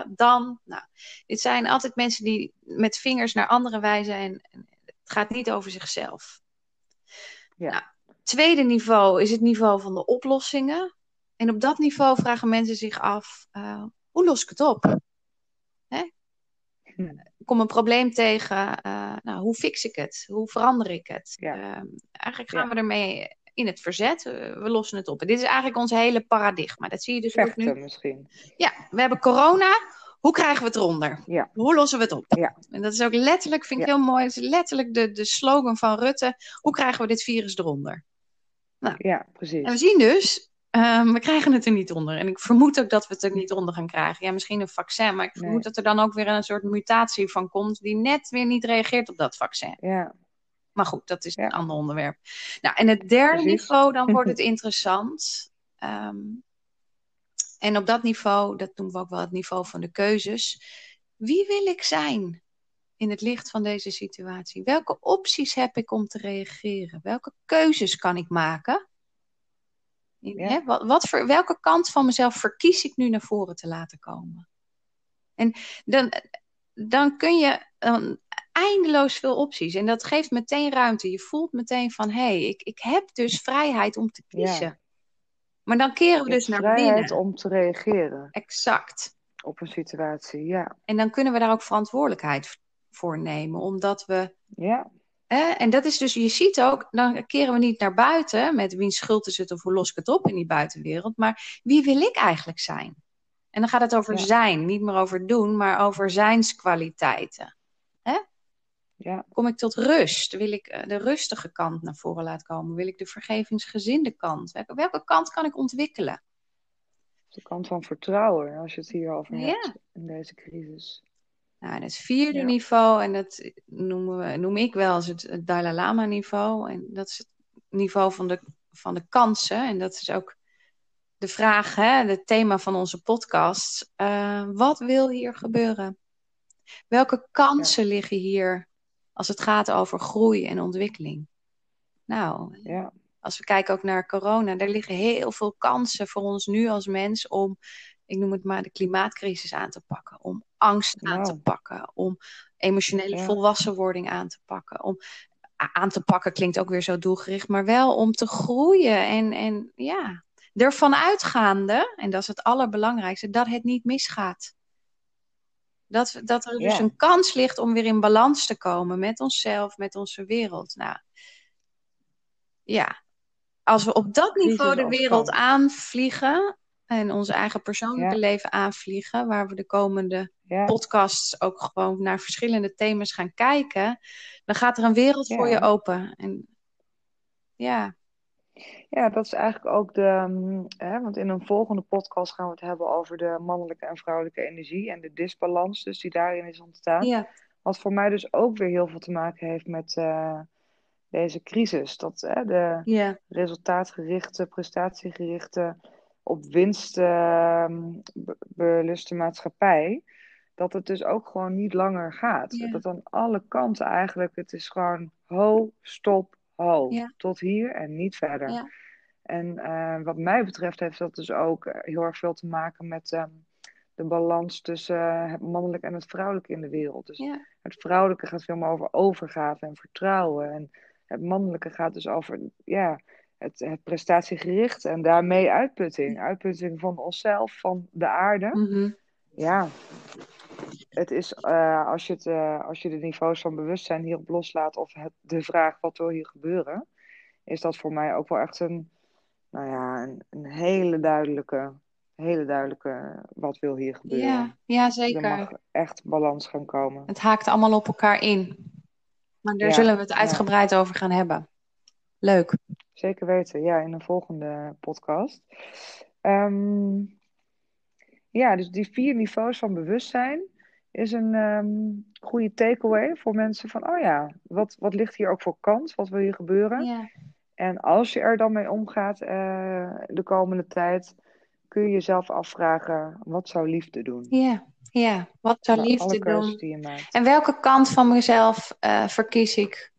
dan. 0.08 0.60
Nou, 0.63 0.82
dit 1.26 1.39
zijn 1.39 1.67
altijd 1.67 1.96
mensen 1.96 2.24
die 2.24 2.54
met 2.60 2.98
vingers 2.98 3.34
naar 3.34 3.48
anderen 3.48 3.82
wijzen 3.82 4.13
en, 4.15 4.41
het 4.86 4.96
gaat 5.04 5.30
niet 5.30 5.52
over 5.52 5.72
zichzelf. 5.72 6.41
Ja. 7.58 7.70
Nou, 7.72 7.84
tweede 8.24 8.63
niveau 8.63 9.22
is 9.22 9.32
het 9.32 9.41
niveau 9.41 9.82
van 9.82 9.93
de 9.93 10.06
oplossingen. 10.06 10.96
En 11.36 11.50
op 11.50 11.60
dat 11.62 11.78
niveau 11.78 12.15
vragen 12.22 12.50
mensen 12.50 12.76
zich 12.76 13.00
af: 13.00 13.48
eh, 13.52 13.84
hoe 14.12 14.26
los 14.26 14.43
ik 14.43 14.50
het 14.50 14.60
op? 14.60 15.00
Hè? 15.88 16.10
Hm. 16.84 17.20
Ik 17.38 17.46
kom 17.46 17.60
een 17.60 17.67
probleem 17.67 18.12
tegen, 18.12 18.82
eh, 18.82 19.15
nou, 19.24 19.39
hoe 19.41 19.56
fix 19.56 19.84
ik 19.84 19.96
het? 19.96 20.24
Hoe 20.28 20.48
verander 20.48 20.89
ik 20.91 21.08
het? 21.08 21.36
Ja. 21.39 21.54
Ehm, 21.54 21.86
eigenlijk 22.12 22.52
gaan 22.52 22.67
Ja. 22.67 22.70
we 22.70 22.76
ermee 22.76 23.37
in 23.58 23.65
het 23.67 23.80
verzet. 23.80 24.26
Eh, 24.26 24.34
we 24.54 24.70
lossen 24.70 24.98
het 24.98 25.08
op. 25.08 25.22
En 25.22 25.28
dit 25.28 25.38
is 25.38 25.43
eigenlijk 25.43 25.78
ons 25.78 25.91
hele 25.91 26.22
paradigma. 26.22 26.88
Dat 26.88 27.04
zie 27.04 27.15
je 27.15 27.22
dus 27.22 27.38
ook 27.38 27.56
nu. 27.56 27.63
Vechten 27.63 27.82
misschien. 27.84 28.28
Ja, 28.58 28.74
we 28.89 29.00
hebben 29.02 29.20
corona. 29.20 29.70
Hoe 30.20 30.32
krijgen 30.32 30.60
we 30.60 30.65
het 30.65 30.76
eronder? 30.76 31.24
Ja. 31.26 31.50
Hoe 31.54 31.76
lossen 31.76 31.98
we 31.98 32.04
het 32.04 32.13
op? 32.13 32.26
Ja. 32.28 32.56
En 32.72 32.82
dat 32.82 32.93
is 32.93 33.02
ook 33.02 33.13
letterlijk, 33.13 33.65
vind 33.65 33.80
ik 33.82 33.88
Ja. 33.88 33.96
heel 33.96 34.04
mooi, 34.04 34.26
is 34.26 34.36
letterlijk 34.36 34.93
de, 34.93 35.12
de 35.12 35.26
slogan 35.26 35.78
van 35.78 36.00
Rutte. 36.00 36.36
Hoe 36.62 36.72
krijgen 36.72 37.02
we 37.02 37.08
dit 37.08 37.24
virus 37.24 37.58
eronder? 37.58 38.06
Ja, 38.98 39.26
precies. 39.34 39.63
En 39.63 39.72
we 39.72 39.78
zien 39.78 39.98
dus, 39.98 40.52
ehm, 40.70 41.13
we 41.13 41.20
krijgen 41.20 41.52
het 41.54 41.65
er 41.65 41.72
niet 41.72 41.91
onder. 41.91 42.17
En 42.17 42.28
ik 42.28 42.39
vermoed 42.39 42.80
ook 42.80 42.89
dat 42.89 43.08
we 43.08 43.13
het 43.13 43.24
er 43.24 43.36
niet 43.36 43.52
onder 43.52 43.74
gaan 43.74 43.88
krijgen. 43.88 44.26
Ja, 44.26 44.32
misschien 44.32 44.62
een 44.62 44.67
vaccin, 44.67 45.15
maar 45.15 45.26
ik 45.26 45.32
vermoed 45.34 45.54
Nee. 45.54 45.62
dat 45.63 45.78
er 45.78 45.84
dan 45.84 46.00
ook 46.00 46.13
weer 46.13 46.28
een 46.28 46.43
soort 46.43 46.63
mutatie 46.63 47.28
van 47.32 47.50
komt 47.50 47.80
die 47.80 47.96
net 47.96 48.30
weer 48.30 48.46
niet 48.46 48.65
reageert 48.65 49.10
op 49.10 49.17
dat 49.17 49.36
vaccin. 49.36 49.78
Ja, 49.80 50.13
Maar 50.78 50.86
goed, 50.86 51.08
dat 51.08 51.26
is 51.26 51.38
een 51.38 51.52
ander 51.52 51.76
onderwerp. 51.76 52.18
Nou, 52.62 52.76
en 52.76 52.88
het 52.88 53.10
derde 53.10 53.42
Precies. 53.42 53.62
niveau, 53.62 53.94
dan 53.94 54.12
wordt 54.12 54.30
het 54.30 54.40
interessant. 54.52 55.52
Ehm, 55.76 56.18
en 57.60 57.78
op 57.78 57.86
dat 57.86 58.04
niveau, 58.04 58.58
dat 58.58 58.72
noemen 58.76 58.96
we 58.96 59.02
ook 59.02 59.10
wel 59.10 59.20
het 59.20 59.32
niveau 59.32 59.66
van 59.66 59.82
de 59.82 59.92
keuzes. 59.92 60.62
Wie 61.16 61.48
wil 61.48 61.66
ik 61.66 61.84
zijn 61.84 62.44
in 62.96 63.10
het 63.10 63.22
licht 63.22 63.50
van 63.50 63.63
deze 63.63 63.92
situatie? 63.92 64.63
Welke 64.63 65.00
opties 65.00 65.54
heb 65.54 65.78
ik 65.78 65.92
om 65.92 66.08
te 66.08 66.18
reageren? 66.18 67.00
Welke 67.04 67.34
keuzes 67.46 67.96
kan 67.96 68.18
ik 68.18 68.30
maken? 68.30 68.88
Ja. 70.20 70.63
wat, 70.63 70.84
wat 70.84 71.10
voor, 71.10 71.28
welke 71.28 71.60
kant 71.60 71.90
van 71.90 72.06
mezelf 72.06 72.36
verkies 72.36 72.84
ik 72.84 72.96
nu 72.96 73.10
naar 73.10 73.22
voren 73.22 73.56
te 73.56 73.68
laten 73.68 74.00
komen? 74.00 74.50
En 75.36 75.54
dan, 75.86 76.13
dan 76.74 77.18
kun 77.18 77.38
je 77.38 77.66
dan 77.78 78.20
eindeloos 78.58 79.17
veel 79.17 79.36
opties. 79.36 79.74
En 79.76 79.86
dat 79.86 80.04
geeft 80.04 80.32
meteen 80.32 80.72
ruimte. 80.72 81.12
Je 81.12 81.20
voelt 81.20 81.52
meteen 81.52 81.91
van, 81.91 82.10
hé, 82.10 82.22
hey, 82.22 82.43
ik, 82.43 82.62
ik 82.62 82.80
heb 82.82 83.10
dus 83.13 83.41
vrijheid 83.41 83.98
om 83.98 84.12
te 84.12 84.24
kiezen. 84.28 84.65
Ja. 84.67 84.80
Maar 85.63 85.78
dan 85.78 85.93
keren 85.93 86.24
we 86.24 86.30
dus 86.30 86.48
naar 86.48 86.60
vrijheid 86.60 86.93
binnen. 86.96 87.17
om 87.17 87.36
te 87.36 87.48
reageren 87.48 88.28
Exact. 88.32 89.15
op 89.43 89.62
een 89.62 89.67
situatie. 89.67 90.46
Ja, 90.46 90.78
En 90.86 90.98
dan 90.98 91.10
kunnen 91.10 91.34
we 91.34 91.39
daar 91.39 91.52
ook 91.52 91.62
verantwoordelijkheid 91.62 92.58
voor 92.91 93.20
nemen. 93.20 93.60
Omdat 93.62 94.06
we... 94.06 94.36
ja, 94.56 94.91
Hè, 95.28 95.50
en 95.50 95.70
dat 95.70 95.86
is 95.86 95.98
dus, 95.98 96.13
je 96.13 96.28
ziet 96.28 96.62
ook, 96.62 96.88
dan 96.91 97.26
keren 97.26 97.54
we 97.54 97.60
niet 97.60 97.80
naar 97.80 97.93
buiten 97.93 98.56
met 98.56 98.76
wiens 98.76 98.96
schuld 98.98 99.28
is 99.28 99.38
het 99.38 99.52
of 99.52 99.62
hoe 99.62 99.74
los 99.74 99.89
ik 99.89 99.96
het 99.96 100.08
op 100.08 100.28
in 100.28 100.36
die 100.36 100.46
buitenwereld. 100.46 101.17
Maar 101.17 101.60
wie 101.63 101.84
wil 101.84 102.02
ik 102.02 102.15
eigenlijk 102.15 102.60
zijn? 102.60 102.96
En 103.50 103.62
dan 103.62 103.70
gaat 103.70 103.82
het 103.82 103.96
over 103.96 104.13
Ja. 104.17 104.26
zijn, 104.26 104.65
niet 104.65 104.82
meer 104.82 104.96
over 104.96 105.28
doen, 105.28 105.58
maar 105.58 105.80
over 105.80 106.10
zijnskwaliteiten. 106.10 107.58
Ja, 108.98 109.26
Kom 109.30 109.48
ik 109.48 109.58
tot 109.58 109.74
rust? 109.76 110.38
Wil 110.38 110.52
ik 110.52 110.68
eh, 110.68 110.88
de 110.88 110.98
rustige 110.98 111.52
kant 111.52 111.82
naar 111.82 111.96
voren 111.96 112.24
laten 112.24 112.48
komen? 112.48 112.76
Wil 112.76 112.88
ik 112.88 112.98
de 112.98 113.06
vergevingsgezinde 113.06 114.12
kant? 114.12 114.52
Welke, 114.52 114.74
welke 114.74 115.04
kant 115.04 115.30
kan 115.30 115.46
ik 115.46 115.58
ontwikkelen? 115.58 116.22
de 117.30 117.42
kant 117.44 117.68
van 117.68 117.84
vertrouwen, 117.84 118.58
als 118.58 118.74
je 118.76 118.82
het 118.82 118.90
hierover 118.90 119.38
Ja. 119.38 119.46
hebt 119.46 119.72
in 119.94 120.08
deze 120.08 120.34
crisis. 120.34 121.04
Nou, 121.60 121.76
en 121.76 121.82
het 121.82 121.96
vierde 121.96 122.38
Ja. 122.40 122.46
niveau, 122.46 123.04
en 123.04 123.14
dat 123.14 123.52
noemen 123.66 124.18
we, 124.18 124.38
noem 124.38 124.58
ik 124.58 124.74
wel 124.74 124.94
als 124.94 125.08
het, 125.08 125.22
het 125.22 125.48
Dalai 125.48 125.74
Lama 125.76 126.06
niveau. 126.06 126.72
En 126.72 126.86
dat 126.90 127.08
is 127.08 127.18
het 127.18 127.28
niveau 127.70 128.14
van 128.14 128.28
de, 128.28 128.42
van 128.72 128.94
de 128.94 129.06
kansen. 129.10 129.68
En 129.68 129.80
dat 129.80 129.94
is 129.94 130.10
ook 130.10 130.36
de 131.18 131.28
vraag, 131.28 131.76
hè, 131.76 131.84
het 132.06 132.28
thema 132.28 132.58
van 132.58 132.76
onze 132.76 133.02
podcast. 133.02 133.92
Eh, 133.96 134.48
wat 134.52 134.80
wil 134.80 135.10
hier 135.10 135.36
gebeuren? 135.36 135.98
Welke 136.88 137.28
kansen 137.32 137.86
liggen 137.86 138.18
hier 138.18 138.66
als 139.17 139.27
het 139.27 139.41
gaat 139.41 139.71
over 139.71 139.99
groei 139.99 140.45
en 140.45 140.62
ontwikkeling? 140.62 141.27
Nou, 142.06 142.58
Ja, 142.63 142.91
als 143.19 143.38
we 143.38 143.43
kijken 143.43 143.73
ook 143.73 143.84
naar 143.84 144.06
corona, 144.06 144.56
daar 144.56 144.69
liggen 144.69 144.95
heel 144.95 145.32
veel 145.32 145.56
kansen 145.58 146.08
voor 146.08 146.21
ons 146.21 146.45
nu 146.45 146.67
als 146.67 146.88
mens 146.88 147.27
om, 147.27 147.58
ik 148.06 148.17
noem 148.17 148.32
het 148.32 148.43
maar, 148.43 148.62
de 148.62 148.69
klimaatcrisis 148.69 149.53
aan 149.53 149.69
te 149.69 149.82
pakken. 149.88 150.17
Om 150.21 150.43
angst 150.58 151.03
aan 151.03 151.23
te 151.23 151.39
pakken. 151.39 151.91
Om 151.93 152.17
emotionele 152.58 153.15
Ja. 153.15 153.23
volwassenwording 153.23 154.10
aan 154.10 154.27
te 154.27 154.39
pakken. 154.45 154.84
Om 154.84 154.97
aan 155.56 155.89
te 155.89 156.01
pakken 156.01 156.34
klinkt 156.34 156.60
ook 156.60 156.69
weer 156.69 156.82
zo 156.82 156.97
doelgericht, 156.97 157.47
maar 157.47 157.65
wel 157.65 157.95
om 157.95 158.12
te 158.12 158.27
groeien. 158.27 159.08
En, 159.08 159.34
en 159.34 159.71
ja, 159.75 160.23
ervan 160.53 160.95
uitgaande, 160.95 161.93
en 161.95 162.10
dat 162.10 162.21
is 162.21 162.27
het 162.27 162.43
allerbelangrijkste, 162.43 163.30
dat 163.30 163.47
het 163.47 163.63
niet 163.63 163.84
misgaat. 163.84 164.56
Dat, 165.88 166.21
dat 166.23 166.45
er 166.45 166.58
dus 166.60 166.78
Ja. 166.78 166.84
een 166.84 166.95
kans 166.95 167.34
ligt 167.34 167.58
om 167.58 167.73
weer 167.73 167.86
in 167.86 168.00
balans 168.00 168.45
te 168.45 168.58
komen 168.58 169.00
met 169.00 169.19
onszelf, 169.19 169.78
met 169.78 169.95
onze 169.95 170.26
wereld. 170.26 170.76
Nou, 170.76 170.97
ja, 172.63 173.04
als 173.63 173.84
we 173.84 173.93
op 173.93 174.13
dat 174.13 174.36
niveau 174.36 174.76
de 174.76 174.84
als 174.86 174.97
wereld 174.97 175.30
aanvliegen 175.30 176.58
en 176.86 177.12
ons 177.12 177.30
eigen 177.30 177.62
persoonlijke 177.62 178.13
Ja. 178.15 178.19
leven 178.19 178.52
aanvliegen, 178.52 179.28
waar 179.28 179.47
we 179.47 179.56
de 179.56 179.65
komende 179.65 180.32
ja, 180.41 180.65
podcasts 180.65 181.41
ook 181.41 181.62
gewoon 181.62 182.02
naar 182.02 182.19
verschillende 182.19 182.76
thema's 182.76 183.13
gaan 183.13 183.34
kijken, 183.34 184.00
dan 184.45 184.56
gaat 184.56 184.78
er 184.78 184.84
een 184.84 184.93
wereld 184.93 185.28
voor 185.28 185.47
je 185.47 185.62
open. 185.62 186.13
En 186.15 186.58
ja, 187.56 187.95
ja, 188.89 189.10
dat 189.10 189.26
is 189.26 189.34
eigenlijk 189.34 189.76
ook 189.76 189.93
de. 189.93 190.26
mm, 190.28 190.65
Hè, 190.78 191.02
want 191.02 191.17
in 191.17 191.30
een 191.30 191.46
volgende 191.46 191.82
podcast 191.82 192.34
gaan 192.34 192.46
we 192.46 192.52
het 192.52 192.62
hebben 192.62 192.88
over 192.88 193.17
de 193.17 193.38
mannelijke 193.41 193.86
en 193.86 193.98
vrouwelijke 193.98 194.41
energie 194.41 194.91
en 194.91 195.02
de 195.02 195.13
disbalans 195.13 195.84
dus 195.84 196.00
die 196.00 196.12
daarin 196.12 196.46
is 196.48 196.60
ontstaan. 196.62 197.06
ja, 197.06 197.28
Wat 197.62 197.80
voor 197.80 197.93
mij 197.93 198.10
dus 198.10 198.34
ook 198.34 198.58
weer 198.58 198.70
heel 198.70 198.88
veel 198.88 199.00
te 199.00 199.12
maken 199.12 199.48
heeft 199.48 199.67
met 199.67 199.96
eh, 199.98 200.39
deze 201.10 201.43
crisis. 201.43 201.98
Dat 201.98 202.22
hè, 202.22 202.46
de 202.46 202.82
ja, 202.84 203.17
resultaatgerichte, 203.28 204.46
prestatiegerichte, 204.46 205.76
op 206.24 206.46
winst 206.46 206.98
ehm, 206.98 207.82
be- 208.13 208.38
beluste 208.39 209.15
maatschappij. 209.15 210.02
Dat 210.56 210.74
het 210.74 210.86
dus 210.86 211.04
ook 211.04 211.28
gewoon 211.28 211.56
niet 211.56 211.74
langer 211.74 212.13
gaat. 212.13 212.56
Ja. 212.56 212.72
Dat 212.72 212.86
aan 212.86 213.02
alle 213.04 213.43
kanten 213.48 213.86
eigenlijk, 213.86 214.36
het 214.36 214.54
is 214.54 214.70
gewoon 214.70 215.12
ho, 215.26 215.72
stop, 215.82 216.37
Ja. 216.89 217.13
Tot 217.17 217.39
hier 217.39 217.72
en 217.72 217.96
niet 217.96 218.15
verder. 218.15 218.50
Ja. 218.50 218.70
En 219.22 219.58
eh, 219.58 220.02
wat 220.04 220.17
mij 220.17 220.43
betreft 220.43 220.80
heeft 220.80 221.00
dat 221.00 221.15
dus 221.15 221.32
ook 221.32 221.65
eh, 221.65 221.82
heel 221.82 222.02
erg 222.02 222.17
veel 222.17 222.34
te 222.34 222.48
maken 222.48 222.88
met 222.88 223.12
ehm, 223.12 223.30
de 223.96 224.04
balans 224.04 224.62
tussen 224.62 225.00
eh, 225.00 225.32
het 225.32 225.41
mannelijke 225.41 225.88
en 225.88 225.93
het 225.93 226.06
vrouwelijke 226.06 226.54
in 226.54 226.62
de 226.62 226.70
wereld. 226.70 227.06
Dus 227.06 227.17
ja, 227.17 227.46
het 227.62 227.76
vrouwelijke 227.76 228.28
gaat 228.28 228.43
veel 228.43 228.56
meer 228.56 228.70
over 228.70 228.88
overgave 228.91 229.65
en 229.65 229.76
vertrouwen. 229.76 230.52
En 230.52 230.72
Het 231.06 231.22
mannelijke 231.22 231.70
gaat 231.70 231.93
dus 231.93 232.08
over 232.08 232.39
ja, 232.63 233.00
het, 233.38 233.60
het 233.60 233.84
prestatiegericht 233.84 234.86
en 234.86 235.02
daarmee 235.02 235.52
uitputting. 235.52 236.20
Uitputting 236.20 236.80
van 236.80 236.98
onszelf, 236.98 237.60
van 237.60 237.88
de 237.91 238.08
aarde. 238.08 238.50
Mhm. 238.54 238.91
Ja, 239.36 239.67
het 240.98 241.12
is 241.12 241.34
eh, 241.34 241.88
als, 241.88 242.08
je 242.08 242.14
het, 242.14 242.26
eh, 242.26 242.68
als 242.68 242.82
je 242.82 242.90
de 242.90 242.96
niveaus 242.96 243.42
van 243.42 243.56
bewustzijn 243.56 244.04
hierop 244.04 244.30
loslaat 244.30 244.78
of 244.78 244.94
het, 244.94 245.14
de 245.22 245.42
vraag 245.42 245.78
wat 245.82 245.98
wil 245.98 246.10
hier 246.10 246.28
gebeuren, 246.28 246.88
is 247.44 247.62
dat 247.62 247.78
voor 247.78 247.94
mij 247.94 248.16
ook 248.16 248.30
wel 248.30 248.40
echt 248.40 248.60
een, 248.60 248.90
nou 249.50 249.68
ja, 249.68 250.04
een, 250.04 250.24
een 250.30 250.46
hele 250.46 251.00
duidelijke, 251.00 251.72
hele 252.16 252.46
duidelijke 252.46 253.24
wat 253.36 253.60
wil 253.60 253.76
hier 253.76 253.96
gebeuren. 253.96 254.28
Ja, 254.28 254.56
ja, 254.66 254.86
Er 254.86 254.92
zeker. 254.92 255.22
mag 255.22 255.50
echt 255.72 256.02
balans 256.04 256.48
gaan 256.48 256.66
komen. 256.66 257.04
Het 257.06 257.20
haakt 257.20 257.48
allemaal 257.48 257.76
op 257.76 257.88
elkaar 257.88 258.22
in. 258.22 258.72
Maar 259.42 259.56
daar 259.56 259.68
Ja, 259.68 259.74
zullen 259.74 259.94
we 259.94 260.00
het 260.02 260.10
ja. 260.10 260.18
uitgebreid 260.18 260.76
over 260.76 260.96
gaan 260.96 261.12
hebben. 261.12 261.48
Leuk. 262.20 262.58
Zeker 262.94 263.28
weten, 263.28 263.62
ja, 263.62 263.80
in 263.80 263.94
een 263.94 264.02
volgende 264.02 264.76
podcast. 264.80 265.42
Ehm, 266.22 267.00
ja, 268.30 268.56
dus 268.56 268.70
die 268.70 268.88
vier 268.92 269.16
niveaus 269.16 269.60
van 269.60 269.74
bewustzijn 269.74 270.42
is 270.91 271.12
een 271.12 271.34
ehm, 271.34 271.67
goede 272.30 272.54
takeaway 272.54 273.15
voor 273.15 273.36
mensen 273.36 273.69
van, 273.69 273.89
oh 273.89 274.00
ja, 274.00 274.32
wat, 274.43 274.76
wat 274.80 274.93
ligt 274.93 275.15
hier 275.15 275.30
ook 275.30 275.41
voor 275.41 275.58
kans? 275.60 275.95
Wat 275.95 276.10
wil 276.10 276.19
hier 276.19 276.34
gebeuren? 276.34 276.86
Ja. 276.86 277.10
En 277.56 277.78
als 277.78 278.13
je 278.13 278.19
er 278.19 278.38
dan 278.38 278.52
mee 278.52 278.71
omgaat 278.71 279.21
eh, 279.21 279.91
de 280.08 280.23
komende 280.23 280.67
tijd, 280.67 281.15
kun 281.67 281.82
je 281.82 281.89
jezelf 281.89 282.30
afvragen, 282.30 283.17
wat 283.23 283.50
zou 283.50 283.69
liefde 283.69 284.02
doen? 284.02 284.26
Ja, 284.30 284.65
ja. 284.91 285.28
Wat 285.41 285.58
zou 285.60 285.82
liefde 285.82 286.19
doen? 286.19 286.58
En 287.12 287.23
welke 287.23 287.60
kant 287.60 287.89
van 287.89 288.08
mezelf 288.08 288.78
eh, 288.80 289.08
verkies 289.08 289.58
ik 289.58 289.91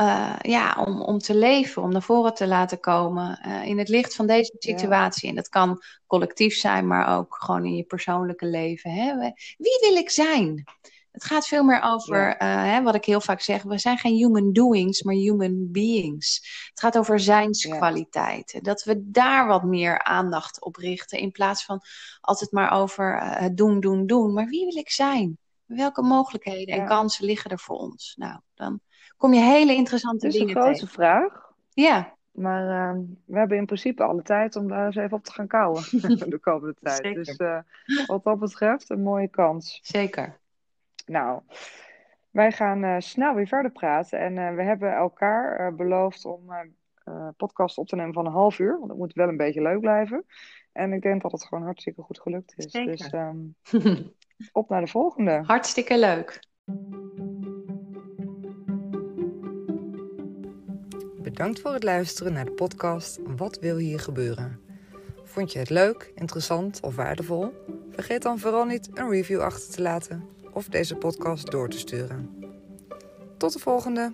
eh, 0.00 0.36
ja, 0.40 0.76
om, 0.86 1.00
om 1.02 1.18
te 1.18 1.34
leven, 1.34 1.82
om 1.82 1.92
naar 1.92 2.02
voren 2.02 2.34
te 2.34 2.46
laten 2.46 2.80
komen 2.80 3.38
eh, 3.38 3.64
in 3.64 3.78
het 3.78 3.88
licht 3.88 4.14
van 4.14 4.26
deze 4.26 4.56
Ja. 4.58 4.78
situatie? 4.78 5.28
En 5.28 5.34
dat 5.34 5.48
kan 5.48 5.82
collectief 6.06 6.54
zijn, 6.54 6.86
maar 6.86 7.18
ook 7.18 7.36
gewoon 7.40 7.64
in 7.64 7.76
je 7.76 7.82
persoonlijke 7.82 8.46
leven. 8.46 8.90
Hè? 8.90 9.18
Wie 9.56 9.78
wil 9.80 9.96
ik 9.96 10.10
zijn? 10.10 10.64
Het 11.10 11.24
gaat 11.24 11.46
veel 11.46 11.64
meer 11.64 11.82
over, 11.82 12.18
Ja. 12.18 12.38
eh, 12.38 12.72
hè, 12.72 12.82
wat 12.82 12.94
ik 12.94 13.04
heel 13.04 13.20
vaak 13.20 13.40
zeg, 13.40 13.62
we 13.62 13.78
zijn 13.78 13.98
geen 13.98 14.14
human 14.14 14.52
doings, 14.52 15.02
maar 15.02 15.14
human 15.14 15.70
beings. 15.72 16.40
Het 16.70 16.80
gaat 16.80 16.98
over 16.98 17.20
zijnskwaliteiten. 17.20 18.62
Dat 18.62 18.82
we 18.84 19.10
daar 19.10 19.46
wat 19.46 19.62
meer 19.64 20.02
aandacht 20.02 20.64
op 20.64 20.76
richten, 20.76 21.18
in 21.18 21.30
plaats 21.30 21.64
van 21.64 21.80
altijd 22.20 22.52
maar 22.52 22.70
over 22.72 23.20
het 23.22 23.56
doen, 23.56 23.80
doen, 23.80 24.06
doen. 24.06 24.32
Maar 24.32 24.46
wie 24.46 24.66
wil 24.66 24.76
ik 24.76 24.90
zijn? 24.90 25.38
Welke 25.64 26.02
mogelijkheden 26.02 26.74
en 26.74 26.86
kansen 26.86 27.24
liggen 27.24 27.50
er 27.50 27.58
voor 27.58 27.76
ons? 27.76 28.14
Nou, 28.16 28.40
dan 28.54 28.80
kom 29.20 29.34
je 29.34 29.40
hele 29.40 29.74
interessante 29.74 30.26
Het 30.26 30.34
is 30.34 30.40
een 30.40 30.46
dingen 30.46 30.62
grote 30.62 30.78
tegen. 30.78 30.94
vraag, 30.94 31.52
Ja, 31.72 32.16
maar 32.30 32.88
ehm, 32.88 33.00
we 33.24 33.38
hebben 33.38 33.56
in 33.56 33.66
principe 33.66 34.02
alle 34.02 34.22
tijd 34.22 34.56
om 34.56 34.68
daar 34.68 34.86
eens 34.86 34.96
even 34.96 35.16
op 35.16 35.24
te 35.24 35.32
gaan 35.32 35.46
kouwen 35.46 35.82
de 36.30 36.38
komende 36.40 36.74
tijd. 36.80 36.96
Zeker. 36.96 37.24
Dus 37.24 37.36
eh, 37.36 37.58
wat 38.06 38.24
dat 38.24 38.38
betreft, 38.38 38.90
een 38.90 39.02
mooie 39.02 39.28
kans. 39.28 39.80
zeker. 39.82 40.38
Nou, 41.06 41.42
wij 42.30 42.52
gaan 42.52 42.84
eh, 42.84 42.96
snel 42.98 43.34
weer 43.34 43.46
verder 43.46 43.70
praten. 43.70 44.18
En 44.18 44.38
eh, 44.38 44.54
we 44.54 44.62
hebben 44.62 44.92
elkaar 44.94 45.74
beloofd 45.74 46.24
om 46.24 46.52
podcast 47.36 47.78
op 47.78 47.86
te 47.86 47.96
nemen 47.96 48.14
van 48.14 48.26
een 48.26 48.32
half 48.32 48.58
uur. 48.58 48.78
Want 48.78 48.90
het 48.90 48.98
moet 48.98 49.12
wel 49.12 49.28
een 49.28 49.36
beetje 49.36 49.62
leuk 49.62 49.80
blijven. 49.80 50.24
En 50.72 50.92
ik 50.92 51.02
denk 51.02 51.22
dat 51.22 51.32
het 51.32 51.44
gewoon 51.44 51.64
hartstikke 51.64 52.02
goed 52.02 52.20
gelukt 52.20 52.54
is. 52.56 52.70
Zeker. 52.70 52.96
Dus 52.96 53.10
ehm, 53.10 54.02
op 54.52 54.68
naar 54.68 54.80
de 54.80 54.90
volgende. 54.90 55.42
Hartstikke 55.46 55.98
leuk. 55.98 56.40
Bedankt 61.40 61.60
voor 61.60 61.72
het 61.72 61.82
luisteren 61.82 62.32
naar 62.32 62.44
de 62.44 62.50
podcast 62.50 63.18
Wat 63.36 63.58
wil 63.58 63.76
hier 63.76 64.00
gebeuren? 64.00 64.60
Vond 65.24 65.52
je 65.52 65.58
het 65.58 65.70
leuk, 65.70 66.12
interessant 66.14 66.80
of 66.80 66.96
waardevol? 66.96 67.52
Vergeet 67.90 68.22
dan 68.22 68.38
vooral 68.38 68.64
niet 68.64 68.88
een 68.94 69.10
review 69.10 69.40
achter 69.40 69.72
te 69.72 69.82
laten 69.82 70.24
of 70.52 70.68
deze 70.68 70.96
podcast 70.96 71.50
door 71.50 71.68
te 71.68 71.78
sturen. 71.78 72.30
Tot 73.36 73.52
de 73.52 73.58
volgende! 73.58 74.12